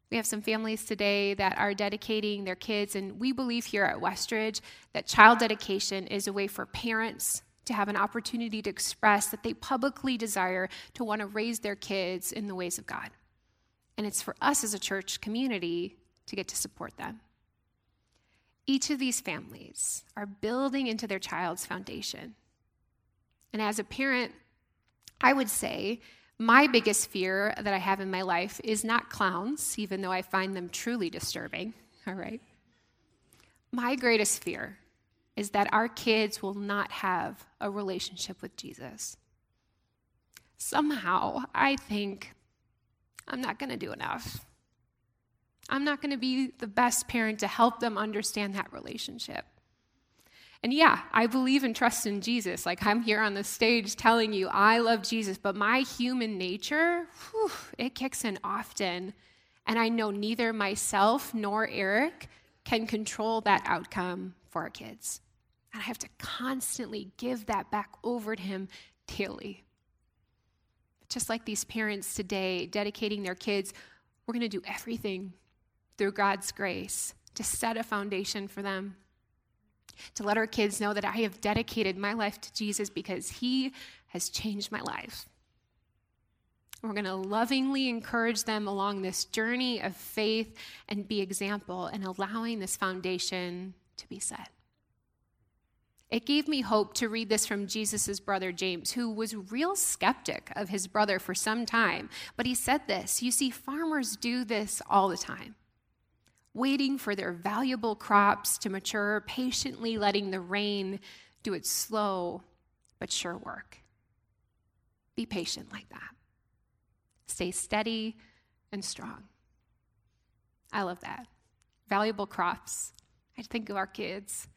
We 0.09 0.17
have 0.17 0.25
some 0.25 0.41
families 0.41 0.85
today 0.85 1.33
that 1.33 1.57
are 1.57 1.73
dedicating 1.73 2.45
their 2.45 2.55
kids, 2.55 2.95
and 2.95 3.19
we 3.19 3.33
believe 3.33 3.65
here 3.65 3.83
at 3.83 3.97
Westridge 3.97 4.61
that 4.93 5.05
child 5.05 5.39
dedication 5.39 6.07
is 6.07 6.27
a 6.27 6.33
way 6.33 6.47
for 6.47 6.65
parents 6.65 7.41
to 7.65 7.73
have 7.73 7.89
an 7.89 7.97
opportunity 7.97 8.61
to 8.61 8.69
express 8.69 9.27
that 9.27 9.43
they 9.43 9.53
publicly 9.53 10.17
desire 10.17 10.69
to 10.93 11.03
want 11.03 11.19
to 11.19 11.27
raise 11.27 11.59
their 11.59 11.75
kids 11.75 12.31
in 12.31 12.47
the 12.47 12.55
ways 12.55 12.77
of 12.77 12.87
God. 12.87 13.09
And 13.97 14.07
it's 14.07 14.21
for 14.21 14.35
us 14.41 14.63
as 14.63 14.73
a 14.73 14.79
church 14.79 15.19
community 15.19 15.97
to 16.27 16.35
get 16.35 16.47
to 16.49 16.55
support 16.55 16.95
them. 16.97 17.19
Each 18.65 18.89
of 18.89 18.99
these 18.99 19.19
families 19.19 20.05
are 20.15 20.25
building 20.25 20.87
into 20.87 21.07
their 21.07 21.19
child's 21.19 21.65
foundation. 21.65 22.35
And 23.51 23.61
as 23.61 23.79
a 23.79 23.83
parent, 23.83 24.33
I 25.19 25.33
would 25.33 25.49
say 25.49 26.01
my 26.39 26.67
biggest 26.67 27.09
fear 27.09 27.53
that 27.59 27.73
I 27.73 27.77
have 27.77 27.99
in 27.99 28.11
my 28.11 28.21
life 28.21 28.61
is 28.63 28.83
not 28.83 29.09
clowns, 29.09 29.77
even 29.79 30.01
though 30.01 30.11
I 30.11 30.21
find 30.21 30.55
them 30.55 30.69
truly 30.69 31.09
disturbing, 31.09 31.73
all 32.07 32.13
right? 32.13 32.41
My 33.71 33.95
greatest 33.95 34.43
fear 34.43 34.77
is 35.35 35.51
that 35.51 35.71
our 35.71 35.87
kids 35.87 36.41
will 36.41 36.53
not 36.53 36.91
have 36.91 37.45
a 37.61 37.69
relationship 37.69 38.41
with 38.41 38.55
Jesus. 38.55 39.17
Somehow, 40.57 41.43
I 41.53 41.75
think 41.75 42.33
I'm 43.27 43.41
not 43.41 43.59
going 43.59 43.69
to 43.69 43.77
do 43.77 43.91
enough. 43.91 44.45
I'm 45.69 45.83
not 45.83 46.01
going 46.01 46.11
to 46.11 46.17
be 46.17 46.51
the 46.57 46.67
best 46.67 47.07
parent 47.07 47.39
to 47.39 47.47
help 47.47 47.79
them 47.79 47.97
understand 47.97 48.55
that 48.55 48.71
relationship. 48.71 49.45
And 50.63 50.73
yeah, 50.73 51.01
I 51.13 51.27
believe 51.27 51.63
and 51.63 51.75
trust 51.75 52.07
in 52.07 52.21
Jesus. 52.21 52.65
Like 52.65 52.85
I'm 52.85 53.01
here 53.01 53.21
on 53.21 53.33
the 53.33 53.43
stage 53.43 53.95
telling 53.95 54.33
you 54.33 54.47
I 54.47 54.79
love 54.79 55.03
Jesus, 55.03 55.37
but 55.37 55.55
my 55.55 55.79
human 55.79 56.37
nature, 56.37 57.05
whew, 57.31 57.51
it 57.77 57.95
kicks 57.95 58.25
in 58.25 58.39
often. 58.43 59.13
And 59.67 59.77
I 59.77 59.89
know 59.89 60.11
neither 60.11 60.53
myself 60.53 61.33
nor 61.33 61.67
Eric 61.67 62.27
can 62.63 62.87
control 62.87 63.41
that 63.41 63.63
outcome 63.65 64.33
for 64.49 64.63
our 64.63 64.69
kids. 64.69 65.21
And 65.73 65.81
I 65.81 65.85
have 65.85 65.99
to 65.99 66.09
constantly 66.17 67.11
give 67.17 67.45
that 67.45 67.69
back 67.69 67.91
over 68.03 68.35
to 68.35 68.41
Him 68.41 68.67
daily. 69.05 69.63
Just 71.09 71.29
like 71.29 71.45
these 71.45 71.63
parents 71.63 72.15
today 72.15 72.65
dedicating 72.65 73.23
their 73.23 73.35
kids, 73.35 73.73
we're 74.25 74.33
going 74.33 74.41
to 74.41 74.49
do 74.49 74.61
everything 74.67 75.33
through 75.97 76.11
God's 76.13 76.51
grace 76.51 77.13
to 77.35 77.43
set 77.43 77.77
a 77.77 77.83
foundation 77.83 78.47
for 78.47 78.61
them 78.61 78.95
to 80.15 80.23
let 80.23 80.37
our 80.37 80.47
kids 80.47 80.81
know 80.81 80.93
that 80.93 81.05
I 81.05 81.17
have 81.17 81.41
dedicated 81.41 81.97
my 81.97 82.13
life 82.13 82.39
to 82.41 82.53
Jesus 82.53 82.89
because 82.89 83.29
he 83.29 83.73
has 84.07 84.29
changed 84.29 84.71
my 84.71 84.81
life. 84.81 85.27
We're 86.83 86.93
going 86.93 87.05
to 87.05 87.15
lovingly 87.15 87.89
encourage 87.89 88.43
them 88.43 88.67
along 88.67 89.01
this 89.01 89.25
journey 89.25 89.81
of 89.81 89.95
faith 89.95 90.55
and 90.87 91.07
be 91.07 91.21
example 91.21 91.87
and 91.87 92.03
allowing 92.03 92.59
this 92.59 92.77
foundation 92.77 93.73
to 93.97 94.07
be 94.07 94.19
set. 94.19 94.49
It 96.09 96.25
gave 96.25 96.47
me 96.47 96.61
hope 96.61 96.93
to 96.95 97.09
read 97.09 97.27
this 97.27 97.45
from 97.45 97.67
Jesus' 97.67 98.19
brother 98.19 98.51
James, 98.53 98.93
who 98.93 99.11
was 99.11 99.35
real 99.35 99.75
skeptic 99.75 100.51
of 100.55 100.69
his 100.69 100.87
brother 100.87 101.19
for 101.19 101.35
some 101.35 101.65
time. 101.65 102.09
But 102.37 102.45
he 102.45 102.55
said 102.55 102.87
this 102.87 103.21
You 103.21 103.31
see, 103.31 103.49
farmers 103.49 104.15
do 104.15 104.45
this 104.45 104.81
all 104.89 105.09
the 105.09 105.17
time 105.17 105.55
waiting 106.57 106.97
for 106.97 107.15
their 107.15 107.31
valuable 107.31 107.95
crops 107.95 108.57
to 108.57 108.69
mature, 108.69 109.23
patiently 109.27 109.97
letting 109.97 110.31
the 110.31 110.39
rain 110.39 110.99
do 111.43 111.53
its 111.53 111.69
slow 111.69 112.43
but 112.99 113.11
sure 113.11 113.37
work. 113.37 113.77
Be 115.15 115.25
patient 115.25 115.71
like 115.71 115.87
that. 115.89 116.15
Stay 117.27 117.51
steady 117.51 118.17
and 118.71 118.83
strong. 118.83 119.23
I 120.73 120.83
love 120.83 120.99
that. 121.01 121.27
Valuable 121.89 122.27
crops. 122.27 122.93
I 123.37 123.43
think 123.43 123.69
of 123.69 123.77
our 123.77 123.87
kids. 123.87 124.47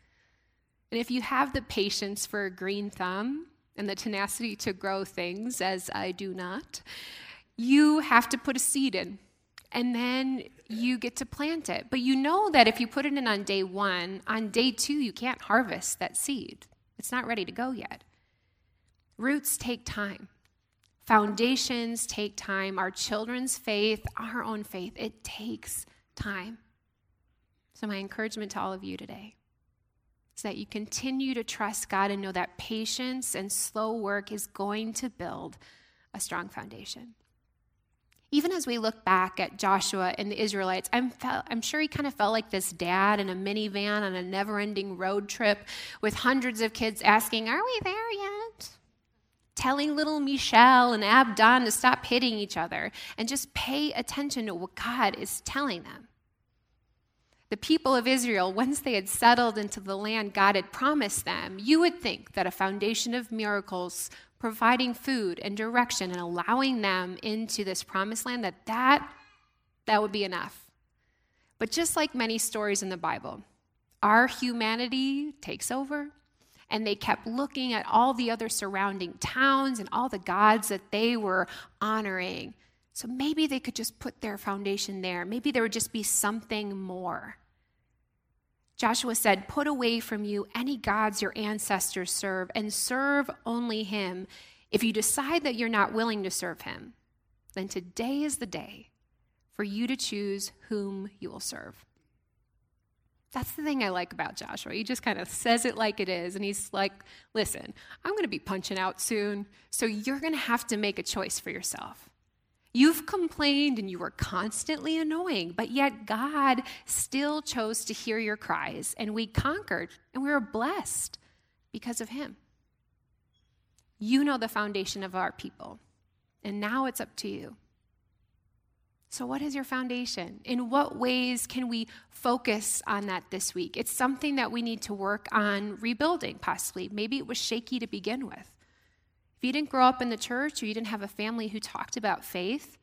And 0.90 1.00
if 1.00 1.10
you 1.10 1.22
have 1.22 1.52
the 1.52 1.62
patience 1.62 2.26
for 2.26 2.46
a 2.46 2.50
green 2.50 2.90
thumb 2.90 3.46
and 3.76 3.88
the 3.88 3.94
tenacity 3.94 4.56
to 4.56 4.72
grow 4.72 5.04
things, 5.04 5.60
as 5.60 5.90
I 5.94 6.12
do 6.12 6.34
not, 6.34 6.82
you 7.56 8.00
have 8.00 8.28
to 8.30 8.38
put 8.38 8.56
a 8.56 8.60
seed 8.60 8.94
in 8.94 9.18
and 9.72 9.94
then 9.94 10.44
you 10.68 10.98
get 10.98 11.16
to 11.16 11.26
plant 11.26 11.68
it. 11.68 11.86
But 11.90 12.00
you 12.00 12.16
know 12.16 12.50
that 12.50 12.68
if 12.68 12.80
you 12.80 12.86
put 12.86 13.06
it 13.06 13.14
in 13.14 13.26
on 13.26 13.44
day 13.44 13.62
one, 13.62 14.22
on 14.26 14.50
day 14.50 14.70
two, 14.70 14.94
you 14.94 15.12
can't 15.12 15.42
harvest 15.42 15.98
that 15.98 16.16
seed. 16.16 16.66
It's 16.98 17.12
not 17.12 17.26
ready 17.26 17.44
to 17.44 17.52
go 17.52 17.70
yet. 17.70 18.04
Roots 19.16 19.56
take 19.56 19.84
time, 19.84 20.28
foundations 21.04 22.06
take 22.06 22.36
time. 22.36 22.78
Our 22.78 22.90
children's 22.90 23.58
faith, 23.58 24.04
our 24.16 24.42
own 24.42 24.64
faith, 24.64 24.94
it 24.96 25.22
takes 25.22 25.84
time. 26.16 26.58
So, 27.74 27.86
my 27.86 27.96
encouragement 27.96 28.50
to 28.52 28.60
all 28.60 28.72
of 28.72 28.84
you 28.84 28.96
today 28.96 29.36
is 30.36 30.42
that 30.42 30.56
you 30.56 30.66
continue 30.66 31.34
to 31.34 31.44
trust 31.44 31.88
God 31.88 32.10
and 32.10 32.22
know 32.22 32.32
that 32.32 32.58
patience 32.58 33.34
and 33.34 33.52
slow 33.52 33.92
work 33.92 34.32
is 34.32 34.46
going 34.46 34.94
to 34.94 35.10
build 35.10 35.58
a 36.14 36.20
strong 36.20 36.48
foundation 36.48 37.14
even 38.32 38.52
as 38.52 38.66
we 38.66 38.78
look 38.78 39.04
back 39.04 39.40
at 39.40 39.56
Joshua 39.56 40.14
and 40.16 40.30
the 40.30 40.40
Israelites, 40.40 40.88
I'm, 40.92 41.12
I'm 41.22 41.60
sure 41.60 41.80
he 41.80 41.88
kind 41.88 42.06
of 42.06 42.14
felt 42.14 42.32
like 42.32 42.50
this 42.50 42.70
dad 42.70 43.18
in 43.18 43.28
a 43.28 43.34
minivan 43.34 44.02
on 44.02 44.14
a 44.14 44.22
never 44.22 44.60
ending 44.60 44.96
road 44.96 45.28
trip 45.28 45.58
with 46.00 46.14
hundreds 46.14 46.60
of 46.60 46.72
kids 46.72 47.02
asking, 47.02 47.48
Are 47.48 47.64
we 47.64 47.80
there 47.82 48.12
yet? 48.12 48.68
Telling 49.56 49.96
little 49.96 50.20
Michelle 50.20 50.92
and 50.92 51.04
Abdon 51.04 51.64
to 51.64 51.72
stop 51.72 52.06
hitting 52.06 52.34
each 52.34 52.56
other 52.56 52.92
and 53.18 53.28
just 53.28 53.52
pay 53.52 53.92
attention 53.92 54.46
to 54.46 54.54
what 54.54 54.76
God 54.76 55.18
is 55.18 55.40
telling 55.40 55.82
them. 55.82 56.06
The 57.50 57.56
people 57.56 57.96
of 57.96 58.06
Israel, 58.06 58.52
once 58.52 58.78
they 58.78 58.94
had 58.94 59.08
settled 59.08 59.58
into 59.58 59.80
the 59.80 59.96
land 59.96 60.34
God 60.34 60.54
had 60.54 60.70
promised 60.70 61.24
them, 61.24 61.58
you 61.60 61.80
would 61.80 61.98
think 61.98 62.34
that 62.34 62.46
a 62.46 62.52
foundation 62.52 63.12
of 63.12 63.32
miracles 63.32 64.08
providing 64.40 64.94
food 64.94 65.38
and 65.44 65.56
direction 65.56 66.10
and 66.10 66.18
allowing 66.18 66.80
them 66.80 67.16
into 67.22 67.62
this 67.62 67.84
promised 67.84 68.26
land 68.26 68.42
that 68.42 68.66
that 68.66 69.08
that 69.86 70.02
would 70.02 70.12
be 70.12 70.24
enough. 70.24 70.66
But 71.58 71.70
just 71.70 71.94
like 71.94 72.14
many 72.14 72.38
stories 72.38 72.82
in 72.82 72.88
the 72.88 72.96
bible 72.96 73.44
our 74.02 74.26
humanity 74.26 75.32
takes 75.42 75.70
over 75.70 76.08
and 76.70 76.86
they 76.86 76.94
kept 76.94 77.26
looking 77.26 77.74
at 77.74 77.84
all 77.86 78.14
the 78.14 78.30
other 78.30 78.48
surrounding 78.48 79.14
towns 79.20 79.78
and 79.78 79.88
all 79.92 80.08
the 80.08 80.18
gods 80.18 80.68
that 80.68 80.90
they 80.90 81.16
were 81.16 81.46
honoring. 81.80 82.54
So 82.94 83.08
maybe 83.08 83.46
they 83.46 83.60
could 83.60 83.74
just 83.74 83.98
put 83.98 84.20
their 84.20 84.38
foundation 84.38 85.02
there. 85.02 85.24
Maybe 85.24 85.50
there 85.50 85.62
would 85.62 85.72
just 85.72 85.92
be 85.92 86.02
something 86.02 86.76
more 86.80 87.36
Joshua 88.80 89.14
said, 89.14 89.46
Put 89.46 89.66
away 89.66 90.00
from 90.00 90.24
you 90.24 90.46
any 90.54 90.78
gods 90.78 91.20
your 91.20 91.34
ancestors 91.36 92.10
serve 92.10 92.50
and 92.54 92.72
serve 92.72 93.28
only 93.44 93.82
him. 93.82 94.26
If 94.70 94.82
you 94.82 94.90
decide 94.90 95.44
that 95.44 95.54
you're 95.54 95.68
not 95.68 95.92
willing 95.92 96.22
to 96.22 96.30
serve 96.30 96.62
him, 96.62 96.94
then 97.52 97.68
today 97.68 98.22
is 98.22 98.38
the 98.38 98.46
day 98.46 98.88
for 99.52 99.64
you 99.64 99.86
to 99.86 99.96
choose 99.96 100.52
whom 100.70 101.10
you 101.18 101.30
will 101.30 101.40
serve. 101.40 101.84
That's 103.34 103.52
the 103.52 103.62
thing 103.62 103.84
I 103.84 103.90
like 103.90 104.14
about 104.14 104.36
Joshua. 104.36 104.72
He 104.72 104.82
just 104.82 105.02
kind 105.02 105.20
of 105.20 105.28
says 105.28 105.66
it 105.66 105.76
like 105.76 106.00
it 106.00 106.08
is. 106.08 106.34
And 106.34 106.42
he's 106.42 106.70
like, 106.72 106.92
listen, 107.34 107.74
I'm 108.02 108.12
going 108.12 108.22
to 108.22 108.28
be 108.28 108.38
punching 108.38 108.78
out 108.78 108.98
soon. 108.98 109.44
So 109.68 109.84
you're 109.84 110.20
going 110.20 110.32
to 110.32 110.38
have 110.38 110.66
to 110.68 110.78
make 110.78 110.98
a 110.98 111.02
choice 111.02 111.38
for 111.38 111.50
yourself. 111.50 112.09
You've 112.72 113.04
complained 113.04 113.78
and 113.78 113.90
you 113.90 113.98
were 113.98 114.10
constantly 114.10 114.98
annoying, 114.98 115.54
but 115.56 115.70
yet 115.70 116.06
God 116.06 116.62
still 116.84 117.42
chose 117.42 117.84
to 117.86 117.92
hear 117.92 118.18
your 118.18 118.36
cries, 118.36 118.94
and 118.96 119.12
we 119.12 119.26
conquered, 119.26 119.90
and 120.14 120.22
we 120.22 120.30
were 120.30 120.40
blessed 120.40 121.18
because 121.72 122.00
of 122.00 122.10
Him. 122.10 122.36
You 123.98 124.22
know 124.22 124.38
the 124.38 124.48
foundation 124.48 125.02
of 125.02 125.16
our 125.16 125.32
people, 125.32 125.80
and 126.44 126.60
now 126.60 126.86
it's 126.86 127.00
up 127.00 127.16
to 127.16 127.28
you. 127.28 127.56
So, 129.12 129.26
what 129.26 129.42
is 129.42 129.56
your 129.56 129.64
foundation? 129.64 130.40
In 130.44 130.70
what 130.70 130.96
ways 130.96 131.48
can 131.48 131.68
we 131.68 131.88
focus 132.10 132.80
on 132.86 133.06
that 133.06 133.24
this 133.30 133.56
week? 133.56 133.76
It's 133.76 133.90
something 133.90 134.36
that 134.36 134.52
we 134.52 134.62
need 134.62 134.82
to 134.82 134.94
work 134.94 135.26
on 135.32 135.76
rebuilding, 135.80 136.38
possibly. 136.38 136.88
Maybe 136.92 137.18
it 137.18 137.26
was 137.26 137.36
shaky 137.36 137.80
to 137.80 137.88
begin 137.88 138.28
with. 138.28 138.52
If 139.40 139.46
you 139.46 139.54
didn't 139.54 139.70
grow 139.70 139.86
up 139.86 140.02
in 140.02 140.10
the 140.10 140.18
church 140.18 140.62
or 140.62 140.66
you 140.66 140.74
didn't 140.74 140.88
have 140.88 141.00
a 141.00 141.08
family 141.08 141.48
who 141.48 141.60
talked 141.60 141.96
about 141.96 142.26
faith, 142.26 142.76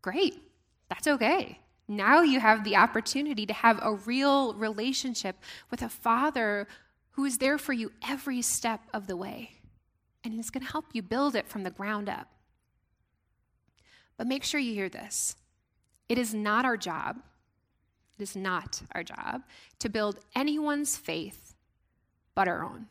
great. 0.00 0.40
That's 0.88 1.08
okay. 1.08 1.58
Now 1.88 2.22
you 2.22 2.38
have 2.38 2.62
the 2.62 2.76
opportunity 2.76 3.44
to 3.46 3.52
have 3.52 3.80
a 3.82 3.94
real 3.94 4.54
relationship 4.54 5.34
with 5.72 5.82
a 5.82 5.88
father 5.88 6.68
who 7.12 7.24
is 7.24 7.38
there 7.38 7.58
for 7.58 7.72
you 7.72 7.90
every 8.08 8.42
step 8.42 8.82
of 8.94 9.08
the 9.08 9.16
way. 9.16 9.54
And 10.22 10.34
he's 10.34 10.50
going 10.50 10.64
to 10.64 10.70
help 10.70 10.84
you 10.92 11.02
build 11.02 11.34
it 11.34 11.48
from 11.48 11.64
the 11.64 11.70
ground 11.70 12.08
up. 12.08 12.28
But 14.16 14.28
make 14.28 14.44
sure 14.44 14.60
you 14.60 14.74
hear 14.74 14.88
this 14.88 15.34
it 16.08 16.16
is 16.16 16.32
not 16.32 16.64
our 16.64 16.76
job, 16.76 17.16
it 18.16 18.22
is 18.22 18.36
not 18.36 18.82
our 18.92 19.02
job 19.02 19.42
to 19.80 19.88
build 19.88 20.20
anyone's 20.36 20.96
faith 20.96 21.56
but 22.36 22.46
our 22.46 22.62
own. 22.62 22.86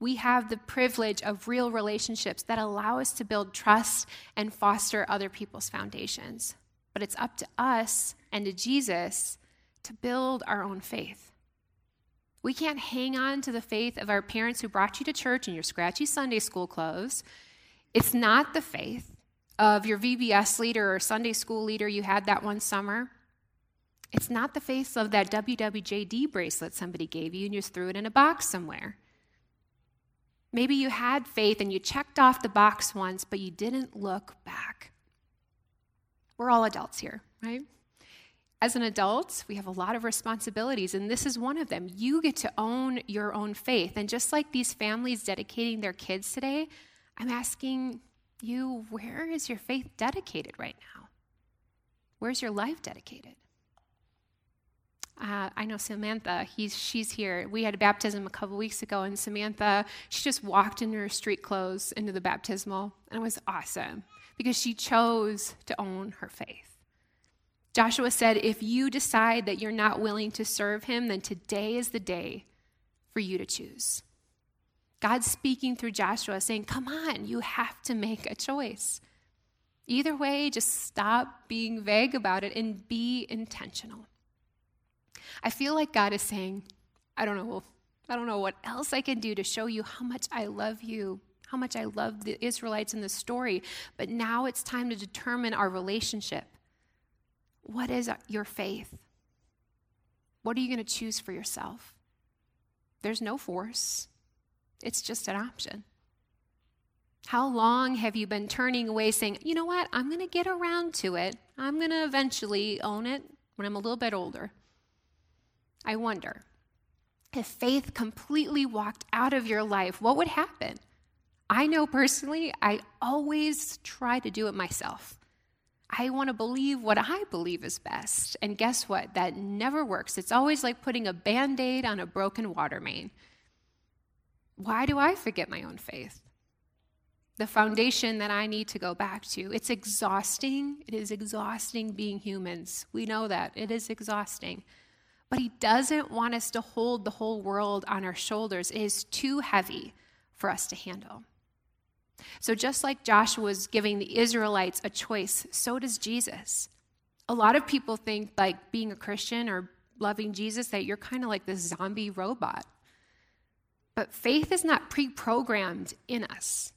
We 0.00 0.16
have 0.16 0.48
the 0.48 0.56
privilege 0.56 1.22
of 1.22 1.46
real 1.46 1.70
relationships 1.70 2.42
that 2.44 2.58
allow 2.58 2.98
us 2.98 3.12
to 3.12 3.24
build 3.24 3.52
trust 3.52 4.08
and 4.34 4.52
foster 4.52 5.04
other 5.08 5.28
people's 5.28 5.68
foundations. 5.68 6.54
But 6.94 7.02
it's 7.02 7.16
up 7.16 7.36
to 7.36 7.46
us 7.58 8.14
and 8.32 8.46
to 8.46 8.52
Jesus 8.52 9.36
to 9.82 9.92
build 9.92 10.42
our 10.46 10.62
own 10.62 10.80
faith. 10.80 11.32
We 12.42 12.54
can't 12.54 12.78
hang 12.78 13.16
on 13.16 13.42
to 13.42 13.52
the 13.52 13.60
faith 13.60 13.98
of 13.98 14.08
our 14.08 14.22
parents 14.22 14.62
who 14.62 14.68
brought 14.68 14.98
you 14.98 15.04
to 15.04 15.12
church 15.12 15.46
in 15.46 15.54
your 15.54 15.62
scratchy 15.62 16.06
Sunday 16.06 16.38
school 16.38 16.66
clothes. 16.66 17.22
It's 17.92 18.14
not 18.14 18.54
the 18.54 18.62
faith 18.62 19.14
of 19.58 19.84
your 19.84 19.98
VBS 19.98 20.58
leader 20.58 20.94
or 20.94 20.98
Sunday 20.98 21.34
school 21.34 21.62
leader 21.62 21.86
you 21.86 22.02
had 22.02 22.24
that 22.24 22.42
one 22.42 22.60
summer. 22.60 23.10
It's 24.12 24.30
not 24.30 24.54
the 24.54 24.60
faith 24.60 24.96
of 24.96 25.10
that 25.10 25.30
WWJD 25.30 26.32
bracelet 26.32 26.72
somebody 26.72 27.06
gave 27.06 27.34
you 27.34 27.44
and 27.44 27.54
you 27.54 27.60
just 27.60 27.74
threw 27.74 27.90
it 27.90 27.96
in 27.96 28.06
a 28.06 28.10
box 28.10 28.46
somewhere. 28.46 28.96
Maybe 30.52 30.74
you 30.74 30.90
had 30.90 31.26
faith 31.26 31.60
and 31.60 31.72
you 31.72 31.78
checked 31.78 32.18
off 32.18 32.42
the 32.42 32.48
box 32.48 32.94
once, 32.94 33.24
but 33.24 33.38
you 33.38 33.50
didn't 33.50 33.96
look 33.96 34.36
back. 34.44 34.92
We're 36.36 36.50
all 36.50 36.64
adults 36.64 36.98
here, 36.98 37.22
right? 37.42 37.62
As 38.62 38.76
an 38.76 38.82
adult, 38.82 39.44
we 39.48 39.54
have 39.54 39.66
a 39.66 39.70
lot 39.70 39.96
of 39.96 40.04
responsibilities, 40.04 40.94
and 40.94 41.10
this 41.10 41.24
is 41.24 41.38
one 41.38 41.56
of 41.56 41.68
them. 41.68 41.88
You 41.94 42.20
get 42.20 42.36
to 42.36 42.52
own 42.58 43.00
your 43.06 43.32
own 43.32 43.54
faith. 43.54 43.92
And 43.96 44.08
just 44.08 44.32
like 44.32 44.52
these 44.52 44.74
families 44.74 45.22
dedicating 45.22 45.80
their 45.80 45.94
kids 45.94 46.32
today, 46.32 46.68
I'm 47.16 47.30
asking 47.30 48.00
you, 48.42 48.86
where 48.90 49.30
is 49.30 49.48
your 49.48 49.58
faith 49.58 49.88
dedicated 49.96 50.54
right 50.58 50.76
now? 50.94 51.08
Where's 52.18 52.42
your 52.42 52.50
life 52.50 52.82
dedicated? 52.82 53.36
Uh, 55.20 55.50
I 55.54 55.66
know 55.66 55.76
Samantha, 55.76 56.44
he's, 56.44 56.76
she's 56.76 57.12
here. 57.12 57.46
We 57.48 57.64
had 57.64 57.74
a 57.74 57.78
baptism 57.78 58.26
a 58.26 58.30
couple 58.30 58.56
weeks 58.56 58.82
ago, 58.82 59.02
and 59.02 59.18
Samantha, 59.18 59.84
she 60.08 60.22
just 60.22 60.42
walked 60.42 60.80
in 60.80 60.92
her 60.94 61.10
street 61.10 61.42
clothes 61.42 61.92
into 61.92 62.10
the 62.10 62.22
baptismal, 62.22 62.94
and 63.10 63.20
it 63.20 63.22
was 63.22 63.38
awesome 63.46 64.04
because 64.38 64.58
she 64.58 64.72
chose 64.72 65.54
to 65.66 65.78
own 65.78 66.12
her 66.20 66.28
faith. 66.28 66.78
Joshua 67.74 68.10
said, 68.10 68.38
If 68.38 68.62
you 68.62 68.88
decide 68.88 69.44
that 69.44 69.60
you're 69.60 69.72
not 69.72 70.00
willing 70.00 70.30
to 70.32 70.44
serve 70.44 70.84
him, 70.84 71.08
then 71.08 71.20
today 71.20 71.76
is 71.76 71.90
the 71.90 72.00
day 72.00 72.46
for 73.12 73.20
you 73.20 73.36
to 73.36 73.44
choose. 73.44 74.02
God's 75.00 75.30
speaking 75.30 75.76
through 75.76 75.92
Joshua, 75.92 76.40
saying, 76.40 76.64
Come 76.64 76.88
on, 76.88 77.26
you 77.26 77.40
have 77.40 77.82
to 77.82 77.94
make 77.94 78.30
a 78.30 78.34
choice. 78.34 79.00
Either 79.86 80.16
way, 80.16 80.50
just 80.50 80.84
stop 80.84 81.48
being 81.48 81.82
vague 81.82 82.14
about 82.14 82.42
it 82.42 82.56
and 82.56 82.86
be 82.88 83.26
intentional. 83.28 84.06
I 85.42 85.50
feel 85.50 85.74
like 85.74 85.92
God 85.92 86.12
is 86.12 86.22
saying, 86.22 86.64
I 87.16 87.24
don't 87.24 87.36
know, 87.36 87.62
I 88.08 88.16
don't 88.16 88.26
know 88.26 88.38
what 88.38 88.56
else 88.64 88.92
I 88.92 89.00
can 89.00 89.20
do 89.20 89.34
to 89.34 89.44
show 89.44 89.66
you 89.66 89.82
how 89.82 90.04
much 90.04 90.26
I 90.32 90.46
love 90.46 90.82
you, 90.82 91.20
how 91.48 91.58
much 91.58 91.76
I 91.76 91.84
love 91.84 92.24
the 92.24 92.44
Israelites 92.44 92.94
in 92.94 93.00
the 93.00 93.08
story, 93.08 93.62
but 93.96 94.08
now 94.08 94.46
it's 94.46 94.62
time 94.62 94.90
to 94.90 94.96
determine 94.96 95.54
our 95.54 95.68
relationship. 95.68 96.44
What 97.62 97.90
is 97.90 98.10
your 98.28 98.44
faith? 98.44 98.96
What 100.42 100.56
are 100.56 100.60
you 100.60 100.68
going 100.68 100.84
to 100.84 100.94
choose 100.94 101.20
for 101.20 101.32
yourself? 101.32 101.94
There's 103.02 103.20
no 103.20 103.38
force, 103.38 104.08
it's 104.82 105.02
just 105.02 105.28
an 105.28 105.36
option. 105.36 105.84
How 107.26 107.46
long 107.46 107.96
have 107.96 108.16
you 108.16 108.26
been 108.26 108.48
turning 108.48 108.88
away 108.88 109.10
saying, 109.10 109.38
you 109.42 109.54
know 109.54 109.64
what, 109.64 109.88
I'm 109.92 110.08
going 110.08 110.20
to 110.20 110.26
get 110.26 110.46
around 110.46 110.94
to 110.94 111.16
it. 111.16 111.36
I'm 111.56 111.76
going 111.78 111.90
to 111.90 112.04
eventually 112.04 112.80
own 112.80 113.06
it 113.06 113.22
when 113.56 113.66
I'm 113.66 113.76
a 113.76 113.78
little 113.78 113.96
bit 113.96 114.14
older. 114.14 114.50
I 115.84 115.96
wonder 115.96 116.44
if 117.32 117.46
faith 117.46 117.94
completely 117.94 118.66
walked 118.66 119.04
out 119.12 119.32
of 119.32 119.46
your 119.46 119.62
life, 119.62 120.02
what 120.02 120.16
would 120.16 120.28
happen? 120.28 120.78
I 121.48 121.66
know 121.66 121.86
personally, 121.86 122.52
I 122.60 122.80
always 123.00 123.78
try 123.78 124.18
to 124.20 124.30
do 124.30 124.46
it 124.46 124.54
myself. 124.54 125.18
I 125.90 126.10
want 126.10 126.28
to 126.28 126.34
believe 126.34 126.80
what 126.80 126.98
I 126.98 127.24
believe 127.30 127.64
is 127.64 127.78
best. 127.78 128.36
And 128.40 128.56
guess 128.56 128.88
what? 128.88 129.14
That 129.14 129.36
never 129.36 129.84
works. 129.84 130.18
It's 130.18 130.30
always 130.30 130.62
like 130.62 130.82
putting 130.82 131.08
a 131.08 131.12
band 131.12 131.58
aid 131.58 131.84
on 131.84 131.98
a 131.98 132.06
broken 132.06 132.54
water 132.54 132.80
main. 132.80 133.10
Why 134.54 134.86
do 134.86 134.98
I 134.98 135.16
forget 135.16 135.48
my 135.48 135.62
own 135.62 135.78
faith? 135.78 136.20
The 137.38 137.46
foundation 137.46 138.18
that 138.18 138.30
I 138.30 138.46
need 138.46 138.68
to 138.68 138.78
go 138.78 138.94
back 138.94 139.24
to. 139.30 139.52
It's 139.52 139.70
exhausting. 139.70 140.84
It 140.86 140.94
is 140.94 141.10
exhausting 141.10 141.92
being 141.92 142.18
humans. 142.18 142.86
We 142.92 143.06
know 143.06 143.26
that. 143.26 143.52
It 143.56 143.70
is 143.72 143.90
exhausting. 143.90 144.62
But 145.30 145.38
He 145.38 145.52
doesn't 145.60 146.10
want 146.10 146.34
us 146.34 146.50
to 146.50 146.60
hold 146.60 147.04
the 147.04 147.12
whole 147.12 147.40
world 147.40 147.84
on 147.88 148.04
our 148.04 148.14
shoulders. 148.14 148.70
It 148.70 148.82
is 148.82 149.04
too 149.04 149.38
heavy 149.38 149.94
for 150.34 150.50
us 150.50 150.66
to 150.66 150.76
handle. 150.76 151.22
So, 152.40 152.54
just 152.54 152.84
like 152.84 153.04
Joshua 153.04 153.44
was 153.44 153.66
giving 153.66 153.98
the 153.98 154.18
Israelites 154.18 154.80
a 154.84 154.90
choice, 154.90 155.46
so 155.50 155.78
does 155.78 155.96
Jesus. 155.96 156.68
A 157.28 157.34
lot 157.34 157.56
of 157.56 157.66
people 157.66 157.96
think, 157.96 158.32
like 158.36 158.72
being 158.72 158.92
a 158.92 158.96
Christian 158.96 159.48
or 159.48 159.70
loving 159.98 160.32
Jesus, 160.32 160.68
that 160.68 160.84
you're 160.84 160.96
kind 160.96 161.22
of 161.22 161.30
like 161.30 161.46
this 161.46 161.60
zombie 161.60 162.10
robot. 162.10 162.66
But 163.94 164.12
faith 164.12 164.50
is 164.52 164.64
not 164.64 164.90
pre 164.90 165.08
programmed 165.08 165.94
in 166.08 166.24
us. 166.24 166.72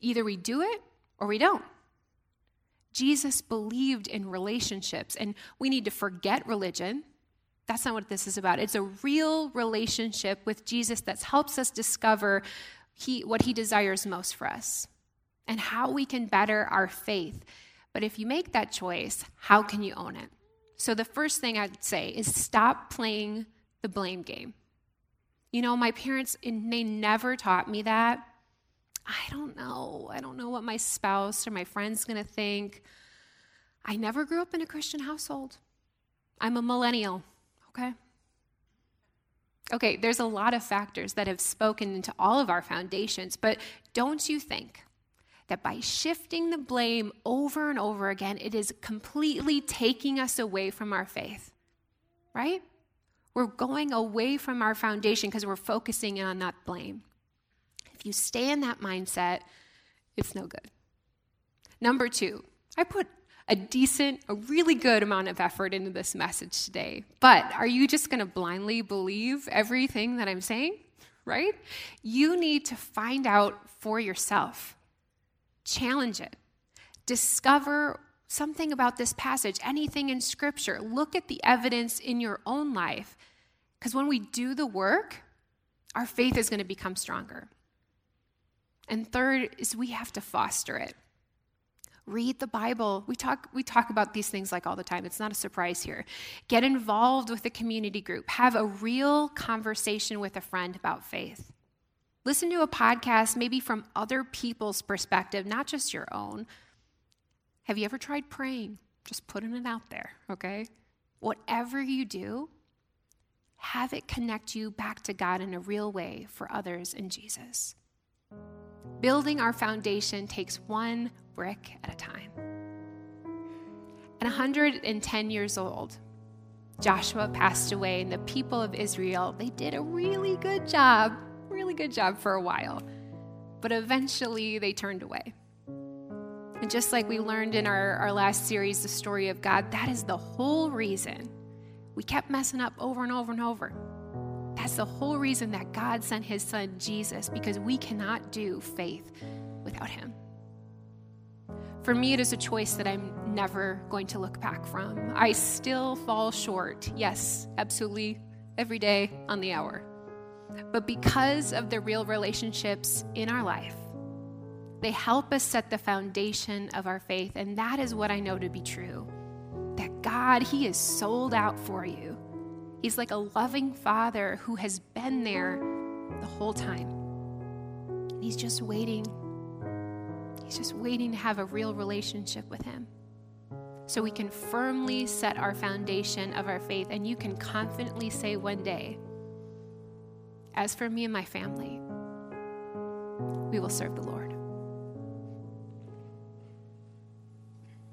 Either 0.00 0.24
we 0.24 0.36
do 0.36 0.60
it 0.60 0.82
or 1.18 1.26
we 1.26 1.38
don't. 1.38 1.64
Jesus 2.92 3.42
believed 3.42 4.06
in 4.06 4.28
relationships, 4.28 5.16
and 5.16 5.34
we 5.58 5.68
need 5.68 5.84
to 5.84 5.90
forget 5.90 6.46
religion 6.46 7.04
that's 7.66 7.84
not 7.84 7.94
what 7.94 8.08
this 8.08 8.26
is 8.26 8.38
about. 8.38 8.58
It's 8.58 8.74
a 8.74 8.82
real 8.82 9.50
relationship 9.50 10.40
with 10.44 10.64
Jesus 10.64 11.00
that 11.02 11.22
helps 11.22 11.58
us 11.58 11.70
discover 11.70 12.42
he, 12.94 13.22
what 13.22 13.42
he 13.42 13.52
desires 13.52 14.06
most 14.06 14.36
for 14.36 14.46
us 14.46 14.86
and 15.46 15.58
how 15.58 15.90
we 15.90 16.04
can 16.06 16.26
better 16.26 16.64
our 16.70 16.88
faith. 16.88 17.44
But 17.92 18.04
if 18.04 18.18
you 18.18 18.26
make 18.26 18.52
that 18.52 18.72
choice, 18.72 19.24
how 19.36 19.62
can 19.62 19.82
you 19.82 19.94
own 19.94 20.16
it? 20.16 20.30
So, 20.76 20.94
the 20.94 21.04
first 21.04 21.40
thing 21.40 21.56
I'd 21.56 21.82
say 21.82 22.10
is 22.10 22.34
stop 22.34 22.90
playing 22.90 23.46
the 23.80 23.88
blame 23.88 24.22
game. 24.22 24.52
You 25.50 25.62
know, 25.62 25.76
my 25.76 25.92
parents, 25.92 26.36
they 26.42 26.84
never 26.84 27.34
taught 27.34 27.70
me 27.70 27.82
that. 27.82 28.26
I 29.06 29.30
don't 29.30 29.56
know. 29.56 30.10
I 30.12 30.20
don't 30.20 30.36
know 30.36 30.50
what 30.50 30.64
my 30.64 30.76
spouse 30.76 31.46
or 31.46 31.50
my 31.50 31.64
friend's 31.64 32.04
going 32.04 32.22
to 32.22 32.28
think. 32.28 32.82
I 33.84 33.96
never 33.96 34.24
grew 34.24 34.42
up 34.42 34.52
in 34.52 34.60
a 34.60 34.66
Christian 34.66 35.00
household. 35.00 35.56
I'm 36.40 36.56
a 36.56 36.62
millennial 36.62 37.22
okay? 37.76 37.94
Okay, 39.72 39.96
there's 39.96 40.20
a 40.20 40.24
lot 40.24 40.54
of 40.54 40.62
factors 40.62 41.14
that 41.14 41.26
have 41.26 41.40
spoken 41.40 41.94
into 41.94 42.14
all 42.18 42.38
of 42.38 42.48
our 42.48 42.62
foundations, 42.62 43.36
but 43.36 43.58
don't 43.94 44.28
you 44.28 44.38
think 44.38 44.84
that 45.48 45.62
by 45.62 45.80
shifting 45.80 46.50
the 46.50 46.58
blame 46.58 47.12
over 47.24 47.68
and 47.70 47.78
over 47.78 48.08
again, 48.10 48.38
it 48.40 48.54
is 48.54 48.72
completely 48.80 49.60
taking 49.60 50.20
us 50.20 50.38
away 50.38 50.70
from 50.70 50.92
our 50.92 51.04
faith, 51.04 51.52
right? 52.32 52.62
We're 53.34 53.46
going 53.46 53.92
away 53.92 54.36
from 54.36 54.62
our 54.62 54.74
foundation 54.74 55.30
because 55.30 55.44
we're 55.44 55.56
focusing 55.56 56.20
on 56.22 56.38
that 56.38 56.54
blame. 56.64 57.02
If 57.94 58.06
you 58.06 58.12
stay 58.12 58.50
in 58.50 58.60
that 58.60 58.80
mindset, 58.80 59.40
it's 60.16 60.34
no 60.34 60.46
good. 60.46 60.70
Number 61.80 62.08
two, 62.08 62.44
I 62.78 62.84
put 62.84 63.06
a 63.48 63.54
decent, 63.54 64.20
a 64.28 64.34
really 64.34 64.74
good 64.74 65.02
amount 65.02 65.28
of 65.28 65.40
effort 65.40 65.72
into 65.72 65.90
this 65.90 66.14
message 66.14 66.64
today. 66.64 67.04
But 67.20 67.52
are 67.54 67.66
you 67.66 67.86
just 67.86 68.10
going 68.10 68.20
to 68.20 68.26
blindly 68.26 68.82
believe 68.82 69.48
everything 69.50 70.16
that 70.16 70.28
I'm 70.28 70.40
saying? 70.40 70.78
Right? 71.24 71.54
You 72.02 72.38
need 72.38 72.64
to 72.66 72.76
find 72.76 73.26
out 73.26 73.58
for 73.78 74.00
yourself, 74.00 74.76
challenge 75.64 76.20
it, 76.20 76.36
discover 77.04 78.00
something 78.28 78.72
about 78.72 78.96
this 78.96 79.12
passage, 79.12 79.58
anything 79.64 80.08
in 80.08 80.20
Scripture. 80.20 80.80
Look 80.80 81.14
at 81.14 81.28
the 81.28 81.40
evidence 81.44 82.00
in 82.00 82.20
your 82.20 82.40
own 82.46 82.74
life. 82.74 83.16
Because 83.78 83.94
when 83.94 84.08
we 84.08 84.18
do 84.18 84.54
the 84.54 84.66
work, 84.66 85.22
our 85.94 86.06
faith 86.06 86.36
is 86.36 86.50
going 86.50 86.58
to 86.58 86.64
become 86.64 86.96
stronger. 86.96 87.48
And 88.88 89.10
third 89.10 89.54
is 89.58 89.76
we 89.76 89.88
have 89.88 90.12
to 90.12 90.20
foster 90.20 90.76
it. 90.76 90.94
Read 92.06 92.38
the 92.38 92.46
Bible. 92.46 93.02
We 93.06 93.16
talk, 93.16 93.48
we 93.52 93.62
talk 93.64 93.90
about 93.90 94.14
these 94.14 94.28
things 94.28 94.52
like 94.52 94.66
all 94.66 94.76
the 94.76 94.84
time. 94.84 95.04
It's 95.04 95.18
not 95.18 95.32
a 95.32 95.34
surprise 95.34 95.82
here. 95.82 96.04
Get 96.46 96.62
involved 96.62 97.30
with 97.30 97.44
a 97.44 97.50
community 97.50 98.00
group. 98.00 98.28
Have 98.30 98.54
a 98.54 98.64
real 98.64 99.28
conversation 99.28 100.20
with 100.20 100.36
a 100.36 100.40
friend 100.40 100.76
about 100.76 101.04
faith. 101.04 101.52
Listen 102.24 102.50
to 102.50 102.62
a 102.62 102.68
podcast, 102.68 103.36
maybe 103.36 103.60
from 103.60 103.84
other 103.94 104.24
people's 104.24 104.82
perspective, 104.82 105.46
not 105.46 105.66
just 105.66 105.92
your 105.92 106.06
own. 106.12 106.46
Have 107.64 107.78
you 107.78 107.84
ever 107.84 107.98
tried 107.98 108.30
praying? 108.30 108.78
Just 109.04 109.26
putting 109.26 109.54
it 109.54 109.66
out 109.66 109.90
there, 109.90 110.10
okay? 110.30 110.66
Whatever 111.18 111.82
you 111.82 112.04
do, 112.04 112.48
have 113.56 113.92
it 113.92 114.06
connect 114.06 114.54
you 114.54 114.70
back 114.70 115.02
to 115.02 115.12
God 115.12 115.40
in 115.40 115.54
a 115.54 115.60
real 115.60 115.90
way 115.90 116.26
for 116.30 116.50
others 116.52 116.94
in 116.94 117.10
Jesus. 117.10 117.74
Building 119.00 119.40
our 119.40 119.52
foundation 119.52 120.26
takes 120.26 120.56
one 120.66 121.10
brick 121.34 121.72
at 121.84 121.92
a 121.92 121.96
time. 121.96 122.30
And 124.20 124.22
110 124.22 125.30
years 125.30 125.58
old, 125.58 125.98
Joshua 126.80 127.28
passed 127.28 127.72
away, 127.72 128.00
and 128.00 128.10
the 128.10 128.18
people 128.20 128.60
of 128.60 128.74
Israel, 128.74 129.34
they 129.38 129.50
did 129.50 129.74
a 129.74 129.80
really 129.80 130.36
good 130.38 130.66
job, 130.66 131.12
really 131.48 131.74
good 131.74 131.92
job 131.92 132.18
for 132.18 132.32
a 132.32 132.40
while. 132.40 132.82
But 133.60 133.72
eventually 133.72 134.58
they 134.58 134.72
turned 134.72 135.02
away. 135.02 135.34
And 135.68 136.70
just 136.70 136.92
like 136.92 137.06
we 137.06 137.20
learned 137.20 137.54
in 137.54 137.66
our, 137.66 137.96
our 137.96 138.12
last 138.12 138.46
series, 138.46 138.82
The 138.82 138.88
Story 138.88 139.28
of 139.28 139.42
God, 139.42 139.70
that 139.72 139.90
is 139.90 140.04
the 140.04 140.16
whole 140.16 140.70
reason 140.70 141.28
we 141.94 142.02
kept 142.02 142.30
messing 142.30 142.60
up 142.60 142.72
over 142.78 143.02
and 143.02 143.12
over 143.12 143.32
and 143.32 143.42
over. 143.42 143.72
That's 144.56 144.76
the 144.76 144.84
whole 144.84 145.18
reason 145.18 145.50
that 145.52 145.72
God 145.72 146.02
sent 146.02 146.24
his 146.24 146.42
son 146.42 146.74
Jesus, 146.78 147.28
because 147.28 147.58
we 147.58 147.78
cannot 147.78 148.32
do 148.32 148.60
faith 148.60 149.12
without 149.64 149.88
him. 149.88 150.12
For 151.82 151.94
me, 151.94 152.14
it 152.14 152.18
is 152.18 152.32
a 152.32 152.36
choice 152.36 152.74
that 152.74 152.88
I'm 152.88 153.12
never 153.32 153.80
going 153.90 154.08
to 154.08 154.18
look 154.18 154.40
back 154.40 154.66
from. 154.66 155.12
I 155.14 155.30
still 155.32 155.94
fall 155.94 156.32
short, 156.32 156.90
yes, 156.96 157.46
absolutely, 157.58 158.18
every 158.58 158.80
day 158.80 159.12
on 159.28 159.40
the 159.40 159.52
hour. 159.52 159.82
But 160.72 160.86
because 160.86 161.52
of 161.52 161.70
the 161.70 161.78
real 161.80 162.04
relationships 162.04 163.04
in 163.14 163.28
our 163.28 163.44
life, 163.44 163.76
they 164.80 164.90
help 164.90 165.32
us 165.32 165.42
set 165.42 165.70
the 165.70 165.78
foundation 165.78 166.70
of 166.70 166.86
our 166.86 167.00
faith. 167.00 167.32
And 167.34 167.56
that 167.58 167.78
is 167.78 167.94
what 167.94 168.10
I 168.10 168.20
know 168.20 168.38
to 168.38 168.48
be 168.48 168.62
true 168.62 169.06
that 169.76 170.02
God, 170.02 170.42
He 170.42 170.66
is 170.66 170.76
sold 170.76 171.34
out 171.34 171.58
for 171.58 171.84
you. 171.84 172.15
He's 172.82 172.98
like 172.98 173.10
a 173.10 173.16
loving 173.16 173.72
father 173.72 174.36
who 174.42 174.56
has 174.56 174.78
been 174.78 175.24
there 175.24 175.58
the 176.20 176.26
whole 176.26 176.52
time. 176.52 176.88
He's 178.20 178.36
just 178.36 178.62
waiting. 178.62 179.04
He's 180.44 180.58
just 180.58 180.74
waiting 180.74 181.10
to 181.10 181.16
have 181.16 181.38
a 181.38 181.44
real 181.44 181.74
relationship 181.74 182.48
with 182.50 182.62
Him. 182.62 182.86
So 183.86 184.02
we 184.02 184.10
can 184.10 184.28
firmly 184.28 185.06
set 185.06 185.38
our 185.38 185.54
foundation 185.54 186.32
of 186.34 186.48
our 186.48 186.58
faith, 186.58 186.88
and 186.90 187.06
you 187.06 187.16
can 187.16 187.36
confidently 187.36 188.10
say 188.10 188.36
one 188.36 188.62
day, 188.62 188.98
As 190.54 190.74
for 190.74 190.90
me 190.90 191.04
and 191.04 191.12
my 191.12 191.24
family, 191.24 191.80
we 193.50 193.60
will 193.60 193.68
serve 193.68 193.94
the 193.94 194.02
Lord. 194.02 194.25